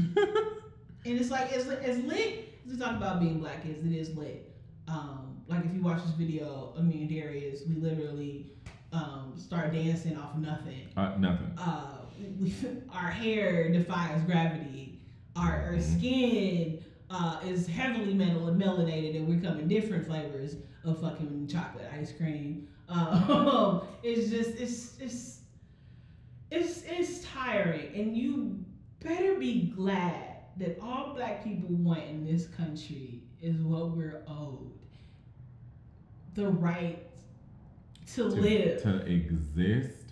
[1.06, 4.56] And it's like as, as lit we talk about being black is it is lit.
[4.88, 8.52] Um, like if you watch this video of me and Darius, we literally
[8.92, 10.88] um, start dancing off nothing.
[10.98, 11.52] uh, nothing.
[11.58, 11.98] Uh,
[12.40, 12.54] we,
[12.92, 15.00] our hair defies gravity.
[15.36, 15.98] Our, our Mhm.
[15.98, 21.88] skin uh, is heavily metal and melanated, and we're coming different flavors of fucking chocolate
[21.94, 22.68] ice cream.
[22.90, 25.42] Um, it's just it's it's
[26.50, 28.66] it's it's tiring, and you
[29.00, 30.29] better be glad
[30.60, 34.72] that all black people want in this country is what we're owed:
[36.36, 37.02] the right
[38.14, 38.84] to, to, live.
[38.84, 40.12] to exist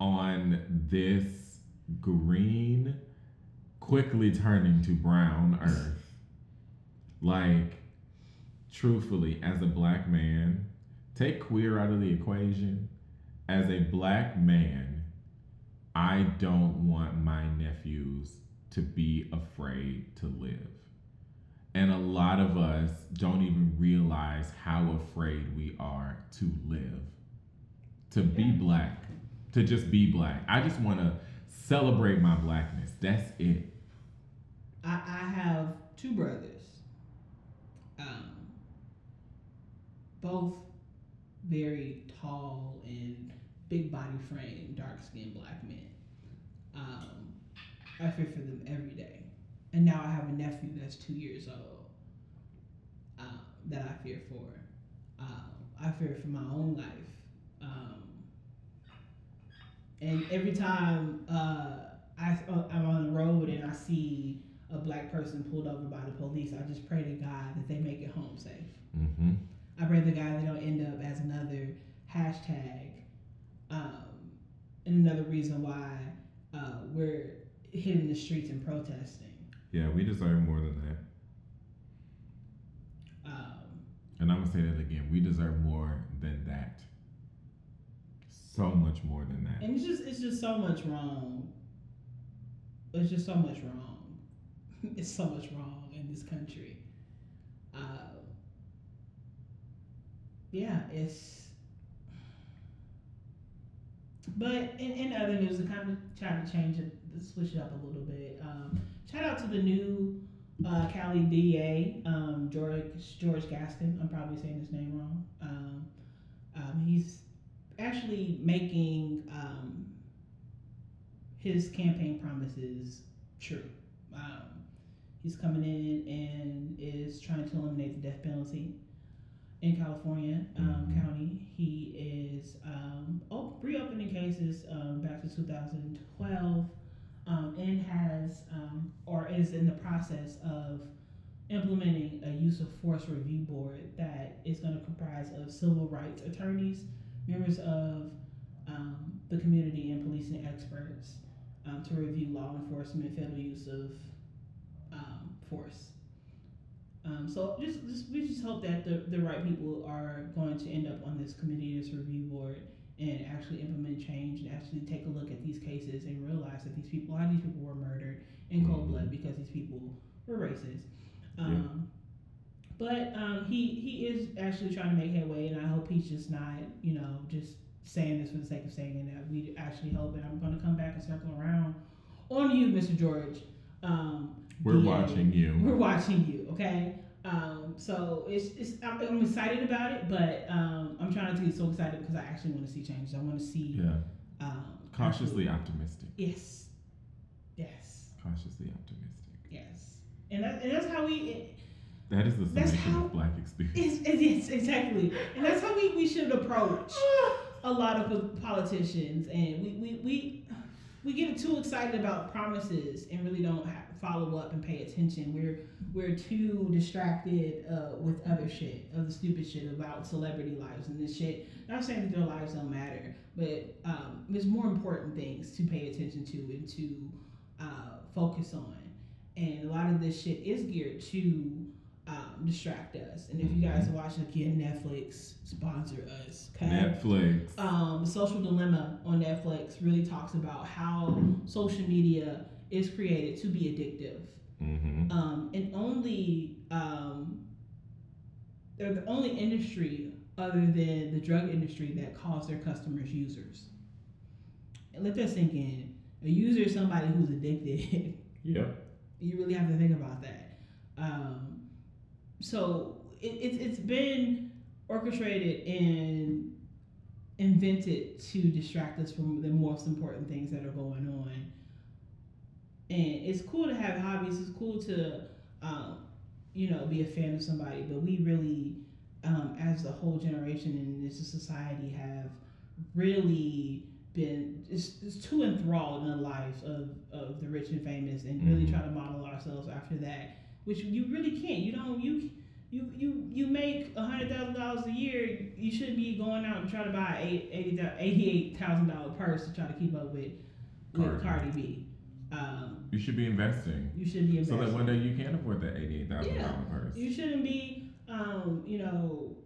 [0.00, 1.58] on this
[2.00, 2.94] green,
[3.80, 6.14] quickly turning to brown earth.
[7.20, 7.82] Like,
[8.70, 10.66] truthfully, as a black man,
[11.16, 12.88] take queer out of the equation.
[13.48, 15.04] As a black man,
[15.94, 18.36] I don't want my nephews
[18.70, 20.68] to be afraid to live.
[21.74, 27.00] And a lot of us don't even realize how afraid we are to live,
[28.10, 29.04] to be black,
[29.52, 30.42] to just be black.
[30.48, 31.14] I just want to
[31.46, 32.90] celebrate my blackness.
[33.00, 33.66] That's it.
[34.84, 36.62] I, I have two brothers,
[37.98, 38.32] um,
[40.20, 40.54] both
[41.48, 43.32] very tall and
[43.68, 45.88] big body frame, dark skinned black men.
[46.74, 47.27] Um,
[48.00, 49.24] I fear for them every day.
[49.72, 51.86] And now I have a nephew that's two years old
[53.18, 54.44] um, that I fear for.
[55.20, 55.50] Um,
[55.82, 56.86] I fear for my own life.
[57.60, 58.02] Um,
[60.00, 61.76] and every time uh,
[62.18, 62.38] I,
[62.72, 64.42] I'm on the road and I see
[64.72, 67.78] a black person pulled over by the police, I just pray to God that they
[67.78, 68.52] make it home safe.
[68.96, 69.32] Mm-hmm.
[69.80, 71.68] I pray to God they don't end up as another
[72.12, 72.90] hashtag
[73.70, 74.30] um,
[74.86, 75.90] and another reason why
[76.54, 77.32] uh, we're
[77.72, 79.26] hitting the streets and protesting.
[79.72, 80.98] Yeah, we deserve more than that.
[83.30, 83.58] Um,
[84.20, 85.08] And I'm gonna say that again.
[85.12, 86.80] We deserve more than that.
[88.30, 89.62] So much more than that.
[89.62, 91.52] and it's just it's just so much wrong.
[92.94, 94.18] It's just so much wrong.
[94.96, 96.78] It's so much wrong in this country.
[97.74, 98.16] Uh,
[100.50, 101.44] yeah, it's.
[104.36, 107.72] But in, in other news, to kind of try to change it, switch it up
[107.72, 108.40] a little bit.
[108.42, 108.78] Um,
[109.10, 110.20] shout out to the new
[110.66, 113.98] uh, Cali DA, um, George George Gaston.
[114.00, 115.24] I'm probably saying his name wrong.
[115.42, 115.86] Um,
[116.56, 117.20] um, he's
[117.78, 119.86] actually making um,
[121.38, 123.02] his campaign promises
[123.40, 123.62] true.
[124.14, 124.42] Um,
[125.22, 128.74] he's coming in and is trying to eliminate the death penalty
[129.62, 131.00] in California um, Mhm.
[131.02, 131.38] County.
[131.56, 131.94] He
[132.40, 136.66] is um, op- reopening cases um, back to 2012
[137.28, 140.80] um, and has um, or is in the process of
[141.50, 146.22] implementing a use of force review board that is going to comprise of civil rights
[146.22, 146.84] attorneys,
[147.26, 148.10] members of
[148.66, 151.16] um, the community, and policing experts
[151.66, 153.90] um, to review law enforcement federal use of
[154.92, 155.90] um, force.
[157.04, 160.70] Um, so just, just we just hope that the, the right people are going to
[160.70, 162.56] end up on this committee, this review board,
[163.00, 166.74] and actually implement change and actually take a look at these cases and realize that
[166.74, 169.80] these people, a lot of these people were murdered in cold blood because these people
[170.26, 170.82] were racist.
[171.38, 171.88] Um,
[172.78, 176.30] But um, he he is actually trying to make headway, and I hope he's just
[176.30, 179.12] not, you know, just saying this for the sake of saying it.
[179.14, 181.74] That we actually hope, and I'm going to come back and circle around
[182.30, 182.96] on you, Mr.
[182.96, 183.38] George.
[183.82, 184.86] Um, We're DA.
[184.86, 185.58] watching you.
[185.62, 186.94] We're watching you, okay?
[187.24, 191.42] Um, so it's, it's I'm, I'm excited about it, but um, I'm trying not to
[191.42, 193.14] get so excited because I actually want to see changes.
[193.14, 193.94] I want to see Yeah.
[194.40, 196.08] um, Cautiously actual- optimistic.
[196.16, 196.66] Yes,
[197.56, 199.38] yes, Cautiously optimistic.
[199.50, 199.96] yes,
[200.30, 201.46] and that, and that's how we.
[202.10, 203.76] That is the That's how- of black experience.
[203.76, 206.92] It's, it's exactly, and that's how we, we should approach
[207.64, 210.37] a lot of politicians, and we we, we
[211.08, 213.66] we get too excited about promises and really don't
[213.98, 215.32] follow up and pay attention.
[215.32, 215.60] We're
[215.94, 221.16] we're too distracted uh, with other shit, other stupid shit about celebrity lives and this
[221.16, 221.48] shit.
[221.66, 225.88] Not saying that their lives don't matter, but um, there's more important things to pay
[225.88, 227.10] attention to and to
[227.58, 228.76] uh, focus on.
[229.38, 231.67] And a lot of this shit is geared to
[232.08, 233.28] um, distract us.
[233.30, 236.50] And if you guys are watching again, Netflix sponsor us.
[236.56, 236.66] Okay?
[236.66, 237.58] Netflix.
[237.58, 243.60] um, Social Dilemma on Netflix really talks about how social media is created to be
[243.60, 244.20] addictive.
[244.62, 245.10] mm-hmm.
[245.12, 247.44] Um, and only um,
[248.76, 253.64] they're the only industry other than the drug industry that calls their customers users.
[254.94, 255.94] And let that sink in.
[256.24, 258.18] A user is somebody who's addicted.
[258.42, 258.64] yeah.
[259.20, 260.58] you really have to think about that.
[260.96, 261.57] Um,
[262.40, 264.50] so it, it's it's been
[264.88, 266.54] orchestrated and
[267.38, 271.52] invented to distract us from the most important things that are going on.
[272.90, 274.40] And it's cool to have hobbies.
[274.40, 275.20] It's cool to,
[275.62, 275.98] um,
[276.54, 277.82] you know, be a fan of somebody.
[277.82, 278.76] But we really,
[279.24, 282.30] um, as a whole generation in this society, have
[282.94, 283.84] really
[284.14, 288.42] been it's, it's too enthralled in the lives of, of the rich and famous and
[288.42, 288.70] really Mhm.
[288.70, 290.38] try to model ourselves after that
[290.68, 292.28] which you really can't you don't you
[292.70, 296.58] you you you make a hundred thousand dollars a year you shouldn't be going out
[296.58, 300.12] and try to buy eight eighty eighty-eight thousand dollar purse to try to keep up
[300.12, 300.32] with
[300.92, 301.22] with Cardi.
[301.22, 301.86] Cardi B
[302.32, 303.90] um, You should be investing.
[303.96, 304.58] you should be investing.
[304.58, 306.42] So that one day you can afford that eighty-eight thousand Yeah.
[306.42, 306.96] dollar purse.
[306.96, 309.36] you shouldn't be um, you know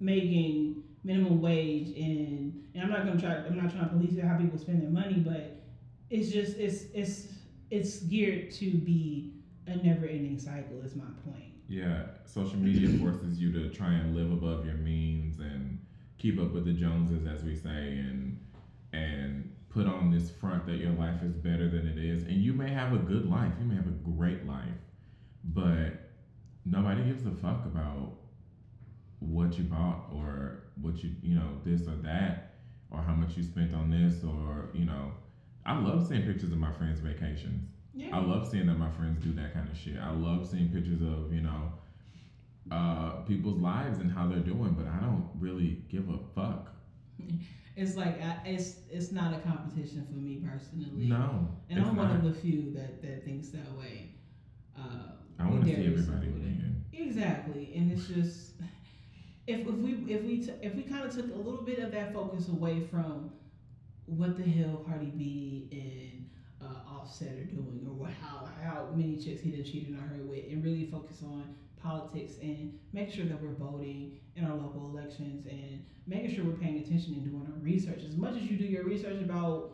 [0.00, 4.38] making minimum wage and and I'm not gonna try I'm not trying to police how
[4.38, 5.60] people spend their money but
[6.08, 7.28] it's just it's it's
[7.70, 9.33] it's geared to be
[9.66, 14.14] a never ending cycle is my point Yeah, social media forces you to try and
[14.14, 15.78] live above your means and
[16.18, 18.38] keep up with the Joneses, as we say, and
[18.92, 22.22] and put on this front that your life is better than it is.
[22.22, 24.78] And you may have a good life, you may have a great life,
[25.42, 26.12] but
[26.64, 28.12] nobody gives a fuck about
[29.18, 32.56] what you bought or what you you know this or that
[32.90, 35.12] or how much you spent on this or you know.
[35.66, 37.73] I love seeing pictures of my friends' vacations.
[37.94, 39.96] Yeah I love seeing that my friends do that kind of shit.
[40.00, 41.72] I love seeing pictures of, you know,
[42.70, 46.72] uh, people's lives and how they're doing, but I don't really give a fuck.
[47.76, 51.48] it's like I, it's it's not a competition for me personally No.
[51.68, 54.10] and I'm one of the few that that thinks that way
[54.76, 56.32] uh, I want to see everybody something.
[56.32, 56.84] win.
[56.92, 58.52] Exactly, and it's just
[59.46, 61.90] if, if we if we t- if we kind of took a little bit of
[61.92, 63.30] that focus away from
[64.06, 66.23] what the hell Cardi B and
[66.64, 70.44] uh, Offset are doing, or how how many chicks he done cheated on her with,
[70.50, 75.46] and really focus on politics and make sure that we're voting in our local elections
[75.46, 78.02] and making sure we're paying attention and doing our research.
[78.08, 79.72] As much as you do your research about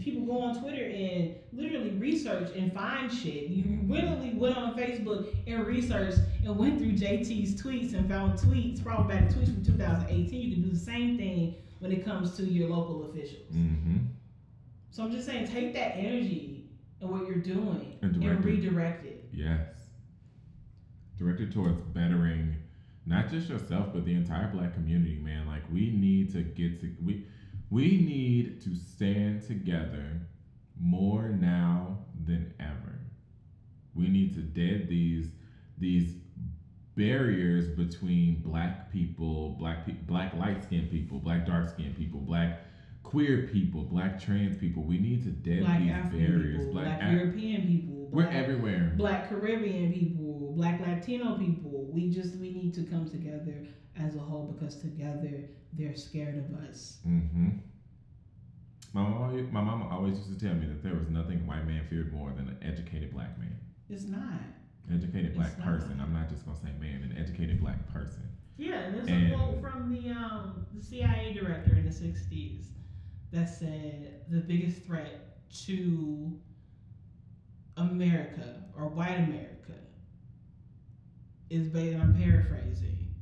[0.00, 3.48] people go on Twitter and literally research and find shit.
[3.48, 8.82] You literally went on Facebook and researched and went through JT's tweets and found tweets,
[8.82, 10.40] problematic tweets from 2018.
[10.40, 13.52] You can do the same thing when it comes to your local officials.
[13.52, 13.98] Mm-hmm.
[14.92, 16.66] So I'm just saying, take that energy
[17.00, 18.44] and what you're doing And and, direct it.
[18.46, 19.28] redirect redirect it.
[19.32, 19.68] Yes.
[21.18, 22.56] Directed towards bettering
[23.06, 25.46] not just yourself but the entire black community, man.
[25.48, 27.24] Like we need to get to we
[27.70, 30.20] we need to stand together
[30.78, 32.98] more now than ever.
[33.94, 35.28] We need to dead these
[35.78, 36.12] these
[36.96, 42.60] barriers between black people, black pe- black light skinned people, black dark skinned people, black
[43.12, 44.82] queer people, black trans people.
[44.82, 46.58] We need to dead Black these African barriers.
[46.58, 48.92] people, black, Af- European people, we're everywhere.
[48.96, 51.90] black Caribbean people, black Latino people.
[51.92, 53.66] We just we need to come together
[53.98, 55.44] as a whole because together
[55.74, 56.98] they're scared of us.
[57.06, 57.48] Mm-hmm.
[58.94, 61.42] My mama, always- my mama always used to tell me that there was nothing a
[61.42, 63.56] white man feared more than an educated black man.
[63.90, 64.40] It's not.
[64.92, 65.66] Educated black It's not.
[65.68, 66.00] person.
[66.00, 68.22] I'm not just gonna say man, an educated black person.
[68.56, 72.68] Yeah, and there's And- a quote from the um the CIA director in the '60s
[73.32, 76.38] that said the biggest threat to
[77.76, 79.72] America or white America
[81.50, 83.14] is based I'm paraphrasing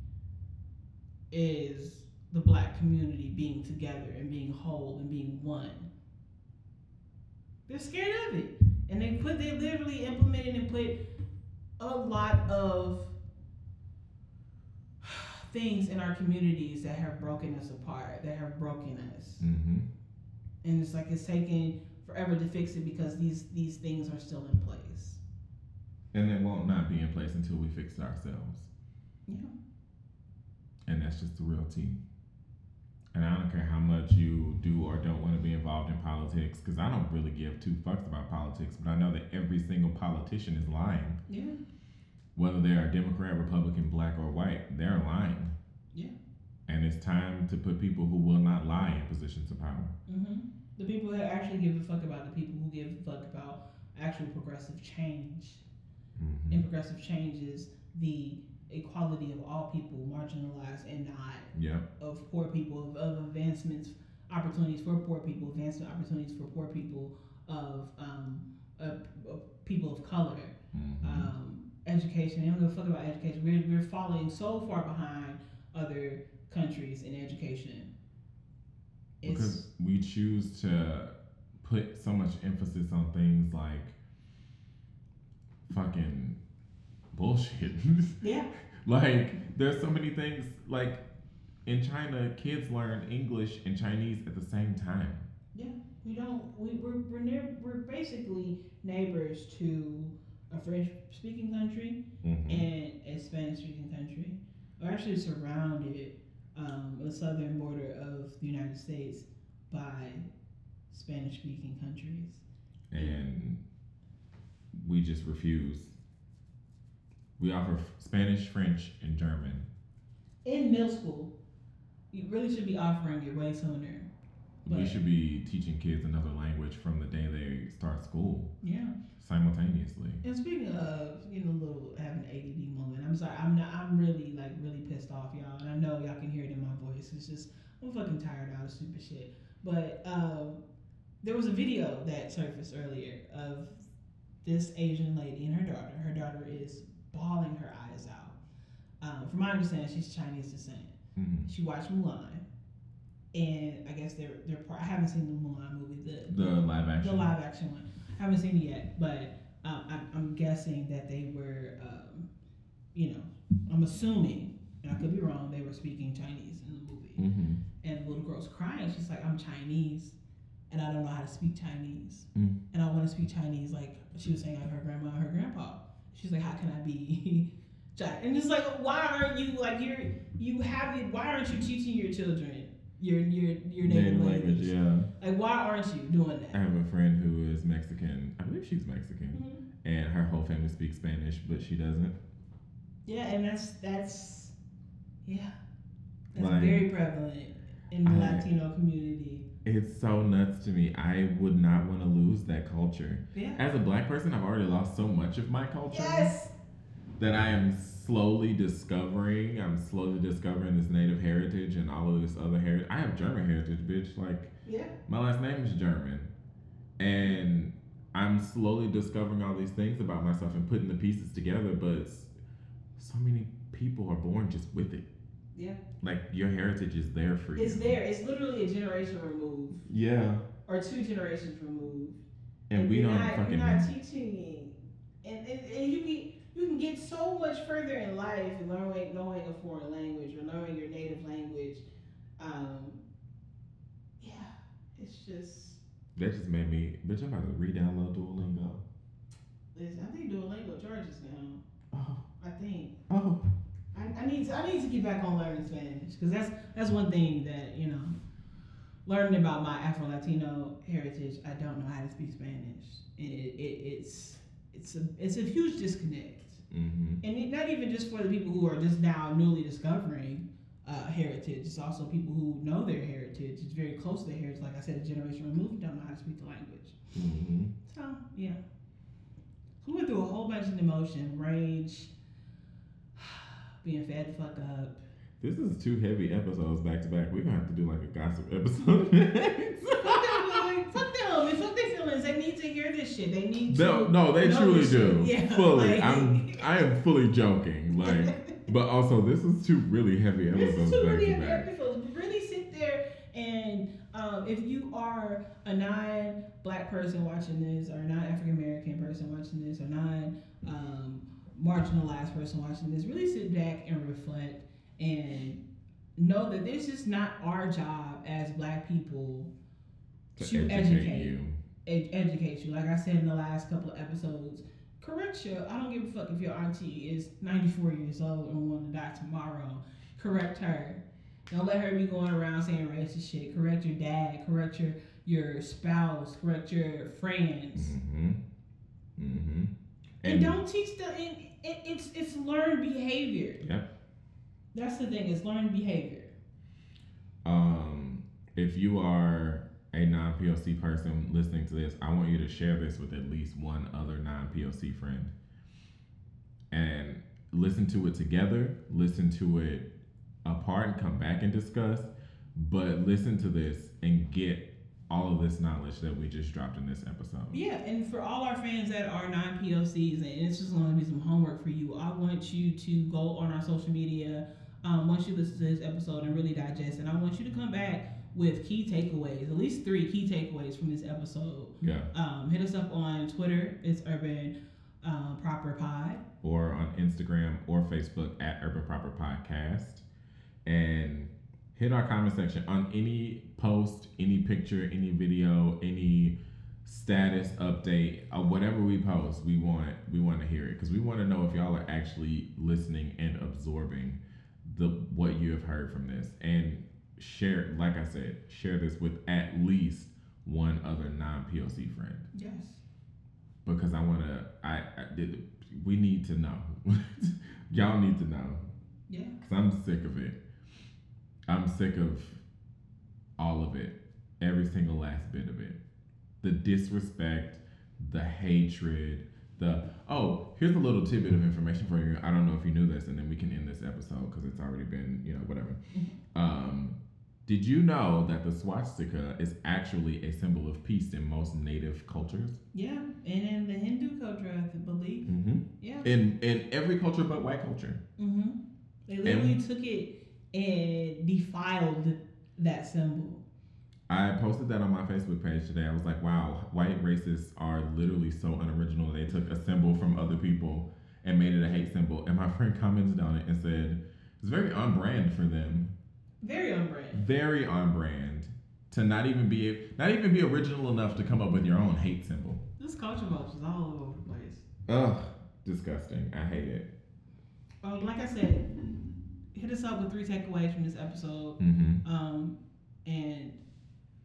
[1.31, 1.93] is
[2.33, 5.91] the black community being together and being whole and being one.
[7.69, 8.57] They're scared of it.
[8.89, 10.97] And they put they literally implemented and put
[11.79, 13.05] a lot of
[15.53, 19.25] things in our communities that have broken us apart, that have broken us.
[19.43, 19.77] Mm-hmm.
[20.63, 24.45] And it's like it's taking forever to fix it because these these things are still
[24.51, 25.15] in place.
[26.13, 28.59] And it won't not be in place until we fix it ourselves.
[29.27, 29.37] Yeah.
[30.87, 31.89] And that's just the real tea.
[33.13, 35.97] And I don't care how much you do or don't want to be involved in
[35.97, 39.59] politics, because I don't really give two fucks about politics, but I know that every
[39.59, 41.19] single politician is lying.
[41.29, 41.51] Yeah.
[42.35, 45.51] Whether they are Democrat, Republican, black, or white, they're lying.
[45.93, 46.07] Yeah.
[46.71, 49.83] And it's time to put people who will not lie in positions of power.
[50.09, 50.35] hmm
[50.77, 53.71] The people that actually give a fuck about the people who give a fuck about
[54.01, 55.45] actual progressive change.
[56.23, 56.53] Mm-hmm.
[56.53, 57.69] And progressive change is
[57.99, 58.39] the
[58.71, 61.81] equality of all people, marginalized and not Yep.
[62.01, 63.89] of poor people, of, of advancements,
[64.33, 67.17] opportunities for poor people, advancement opportunities for poor people,
[67.49, 68.39] of, um,
[68.79, 70.39] of, of people of color,
[70.77, 71.05] Mm-hmm.
[71.05, 72.41] um, education.
[72.41, 73.41] They don't give a fuck about education.
[73.43, 75.39] We're, we're falling so far behind
[75.75, 76.21] other
[76.53, 77.95] countries in education.
[79.21, 81.09] It's, because we choose to
[81.63, 83.81] put so much emphasis on things like
[85.75, 86.35] fucking
[87.13, 87.71] bullshit.
[88.21, 88.45] yeah,
[88.87, 90.99] like there's so many things like
[91.67, 95.15] in China, kids learn English and Chinese at the same time.
[95.55, 95.65] Yeah,
[96.03, 96.43] we don't.
[96.57, 97.57] We, we're we're near.
[97.61, 100.03] We're basically neighbors to
[100.55, 102.51] a French-speaking country Mm-hmm.
[102.51, 104.37] and a Spanish-speaking country.
[104.81, 106.20] We're actually surrounded
[106.65, 109.23] um, the southern border of the United States
[109.73, 110.11] by
[110.93, 112.27] Spanish-speaking countries.
[112.91, 113.57] and
[114.87, 115.77] we just refuse.
[117.39, 119.65] We offer Spanish, French, and German.
[120.45, 121.33] In middle school,
[122.11, 124.01] you really should be offering it way sooner.
[124.67, 128.85] We should be teaching kids another language from the day they start school Yeah.
[129.27, 130.11] simultaneously.
[130.23, 133.73] And speaking of, you know, a little having an ADD moment, I'm sorry, I'm not,
[133.73, 136.61] I'm really like really pissed off, y'all, and I know y'all can hear it in
[136.61, 137.11] my voice.
[137.15, 137.49] It's just
[137.81, 139.37] I'm fucking tired out of stupid shit.
[139.63, 140.63] But um,
[141.23, 143.67] there was a video that surfaced earlier of
[144.45, 145.97] this Asian lady and her daughter.
[146.03, 146.81] Her daughter is
[147.13, 148.33] bawling her eyes out.
[149.07, 150.77] Um, from my understanding, she's Chinese descent.
[151.19, 151.49] Mhm.
[151.51, 152.27] She watched Mulan,
[153.33, 154.57] and I guess they're they're.
[154.57, 156.01] Part, I haven't seen the Mulan movie.
[156.03, 157.11] The The live action.
[157.11, 157.91] the live action one.
[158.19, 162.29] I haven't seen it yet, but um, I'm, I'm guessing that they were, um,
[162.93, 163.21] you know,
[163.73, 167.13] I'm assuming, and I could be wrong, they were speaking Chinese in the movie.
[167.19, 167.53] Mm-hmm.
[167.83, 168.93] And the little girl's crying.
[168.95, 170.11] She's like, I'm Chinese,
[170.71, 172.25] and I don't know how to speak Chinese.
[172.37, 172.59] Mm.
[172.73, 175.29] And I want to speak Chinese like she was saying, like her grandma and her
[175.29, 175.77] grandpa.
[176.13, 177.51] She's like, how can I be
[177.97, 179.97] Chi-" And it's like, why aren't you, like, you're,
[180.37, 182.60] you have it, why aren't you teaching your children
[183.01, 184.57] your, your, your native, language?
[184.59, 184.97] yeah.
[185.21, 186.49] Like, why aren't you doing that?
[186.55, 188.35] I have a friend who is Mexican.
[188.39, 189.65] I believe she's Mexican, Mhm.
[189.85, 192.13] and her whole family speaks Spanish, but she doesn't.
[193.05, 194.51] Yeah, and that's that's
[195.27, 195.51] yeah,
[196.35, 197.55] that's Like, very prevalent
[197.91, 199.41] in the I- Latino community.
[199.65, 200.93] it's so nuts to me.
[200.95, 203.27] I would not want to lose that culture.
[203.35, 203.53] Yeah.
[203.59, 206.49] As a black person, I've already lost so much of my culture Yes.
[207.19, 207.73] that I am
[208.15, 209.59] slowly discovering.
[209.61, 212.87] I'm slowly discovering this native heritage and all of this other heritage.
[212.89, 214.17] I have German heritage, bitch.
[214.17, 214.83] Like Yeah.
[215.07, 216.19] my last name is German,
[216.99, 217.71] and
[218.13, 221.73] I'm slowly discovering all these things about myself and putting the pieces together.
[221.73, 222.09] But
[222.97, 225.03] so many people are born just with it.
[225.55, 225.75] Yeah.
[226.03, 227.63] Like your heritage is there for you.
[227.63, 228.01] It's there.
[228.01, 230.35] It's literally a generation removed, Yeah,
[230.67, 232.13] or two generations removed.
[232.71, 233.93] and we don't not, fucking You're not know.
[233.93, 234.71] teaching,
[235.23, 239.41] and, and, and you can you can get so much further in life learning knowing
[239.41, 241.77] a foreign language or knowing your native language.
[242.39, 242.91] Um,
[244.21, 244.33] yeah,
[245.01, 245.59] it's just.
[246.17, 246.97] That just made me.
[247.07, 248.69] Bitch, I'm about to re-download Duolingo.
[249.77, 251.59] Listen, I think Duolingo charges now.
[251.93, 252.97] Oh, I think.
[253.09, 253.41] oh.
[253.97, 256.89] I, I need to, I need to get back on learning Spanish because that's that's
[256.89, 257.99] one thing that you know
[259.05, 261.37] learning about my Afro Latino heritage.
[261.45, 262.85] I don't know how to speak Spanish,
[263.17, 264.37] and it, it it's
[264.73, 266.37] it's a it's a huge disconnect,
[266.75, 267.25] Mm-hmm.
[267.25, 270.47] and it, not even just for the people who are just now newly discovering
[270.87, 271.65] uh, heritage.
[271.65, 273.59] It's also people who know their heritage.
[273.61, 274.61] It's very close to their heritage.
[274.61, 276.91] Like I said, a generation removed don't know how to speak the language.
[277.19, 277.65] Mm-hmm.
[277.93, 278.01] So
[278.37, 278.51] yeah,
[279.85, 282.07] we went through a whole bunch of emotion, rage,
[283.83, 284.97] being fed the fuck up.
[285.41, 287.31] This is two heavy episodes back to back.
[287.33, 289.09] We're gonna have to do like a gossip episode.
[289.09, 290.91] fuck them, man.
[290.91, 292.23] fuck them, and fuck their feelings.
[292.23, 293.31] They need to hear this shit.
[293.33, 294.11] They need no, to.
[294.11, 295.23] no, they truly do.
[295.25, 295.89] Yeah, fully.
[295.99, 297.97] like- I'm I am fully joking.
[297.97, 302.07] Like but also this is two really heavy This episodes is two really heavy episodes.
[302.15, 308.03] Really sit there and um, if you are a non-black person watching this, or a
[308.03, 311.21] non-African American person watching this, or non um,
[311.63, 314.65] marginalized person watching this, really sit back and reflect
[314.99, 315.67] and
[316.17, 319.45] know that this is not our job as black people
[320.39, 321.17] To, to educate, educate.
[321.25, 321.50] you.
[321.91, 322.73] Ed- educate you.
[322.73, 324.61] Like I said in the last couple of episodes,
[325.01, 325.67] correct your.
[325.69, 328.97] I don't give a fuck if your auntie is 94 years old and want to
[328.97, 329.77] die tomorrow.
[330.21, 330.95] Correct her.
[331.51, 333.55] Don't let her be going around saying racist shit.
[333.55, 334.45] Correct your dad.
[334.45, 334.93] Correct your
[335.25, 336.37] your spouse.
[336.41, 337.87] Correct your friends.
[337.87, 338.31] Mm-hmm.
[339.21, 339.63] Mm-hmm.
[340.23, 341.13] And, don't teach them.
[341.17, 343.57] And it, it's it's learned behavior.
[343.63, 343.99] Yep.
[344.75, 345.29] That's the thing.
[345.31, 346.23] It's learned behavior.
[347.45, 348.23] Um,
[348.55, 352.79] if you are a non POC person listening to this, I want you to share
[352.79, 355.29] this with at least one other non POC friend
[356.71, 357.21] and
[357.51, 359.91] listen to it together, listen to it
[360.45, 361.99] apart, and come back and discuss.
[362.55, 364.73] But listen to this and get
[365.09, 367.47] all of this knowledge that we just dropped in this episode.
[367.53, 370.93] Yeah, and for all our fans that are non POCs, and it's just going to
[370.93, 374.47] be some homework for you, I want you to go on our social media
[374.83, 376.99] um, once you listen to this episode and really digest.
[376.99, 380.77] And I want you to come back with key takeaways, at least three key takeaways
[380.77, 381.67] from this episode.
[381.81, 382.01] Yeah.
[382.15, 384.65] Um, hit us up on Twitter, it's Urban
[385.05, 386.17] um, Proper Pod.
[386.43, 390.01] or on Instagram or Facebook at Urban Proper Podcast.
[390.65, 391.27] And
[391.75, 396.39] hit our comment section on any post, any picture, any video, any
[396.85, 399.43] status update, or whatever we post.
[399.43, 401.85] We want we want to hear it because we want to know if y'all are
[401.89, 404.19] actually listening and absorbing
[404.77, 406.83] the what you have heard from this and
[407.21, 407.75] share.
[407.77, 410.07] Like I said, share this with at least
[410.45, 412.51] one other non POC friend Yes.
[413.65, 414.45] because I want to.
[414.63, 415.47] I, I did.
[415.85, 416.55] We need to know.
[417.71, 418.45] Y'all need to know
[419.09, 419.21] Yeah.
[419.39, 420.33] because I'm sick of it.
[421.47, 422.21] I'm sick of
[423.39, 424.01] all of it,
[424.41, 425.73] every single last bit of it.
[426.43, 427.57] The disrespect,
[428.11, 429.27] the hatred,
[429.59, 430.49] the oh.
[430.59, 432.17] Here's a little tidbit of information for you.
[432.23, 434.43] I don't know if you knew this, and then we can end this episode because
[434.45, 435.75] it's already been you know whatever.
[436.35, 436.95] Um,
[437.47, 442.05] did you know that the swastika is actually a symbol of peace in most native
[442.07, 442.51] cultures?
[442.73, 442.91] Yeah.
[442.91, 445.27] And in the Hindu culture, I believe.
[445.27, 445.59] Mm-hmm.
[445.81, 446.01] Yeah.
[446.05, 447.99] in in every culture but white culture.
[448.19, 448.51] Mm-hmm.
[449.07, 452.13] They literally took it and defiled
[452.59, 453.41] that symbol.
[454.09, 455.87] I posted that on my Facebook page today.
[455.87, 459.11] I was like, wow, white racists are literally so unoriginal.
[459.11, 462.25] They took a symbol from other people and made it a hate symbol.
[462.25, 464.03] And my friend commented on it and said,
[464.41, 465.97] it's very on brand for them.
[466.43, 467.13] Very on brand.
[467.13, 468.43] Very on brand
[468.91, 471.95] to not even be not even be original enough to come up with your own
[471.95, 472.57] hate symbol.
[472.79, 474.59] This culture vulture is all over the place.
[474.89, 475.23] Ugh,
[475.65, 476.33] disgusting.
[476.35, 476.99] I hate it.
[477.83, 478.77] Um, like I said,
[479.53, 481.59] hit us up with three takeaways from this episode.
[481.59, 482.11] Mm-hmm.
[482.11, 482.57] Um,
[483.05, 483.53] and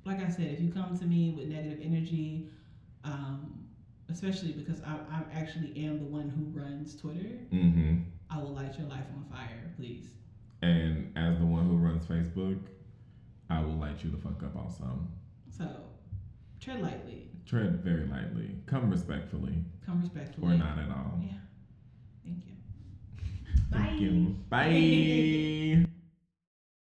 [0.05, 2.49] like I said, if you come to me with negative energy,
[3.05, 3.67] um,
[4.11, 7.99] especially because I, I actually am the one who runs Twitter, Mm-hmm.
[8.29, 10.09] I will light your life on fire, please.
[10.63, 12.59] And as the one who runs Facebook,
[13.51, 14.85] I will light you the fuck up also.
[15.57, 15.69] So
[16.61, 18.57] tread lightly, Tread very lightly.
[18.67, 19.55] Come respectfully,
[19.85, 20.55] come respectfully.
[20.55, 21.21] or not at all.
[21.23, 21.33] Yeah.
[22.25, 22.55] Thank you.
[23.71, 23.99] Thank
[24.51, 24.65] Bye.
[24.65, 25.83] you.
[25.85, 25.93] Bye.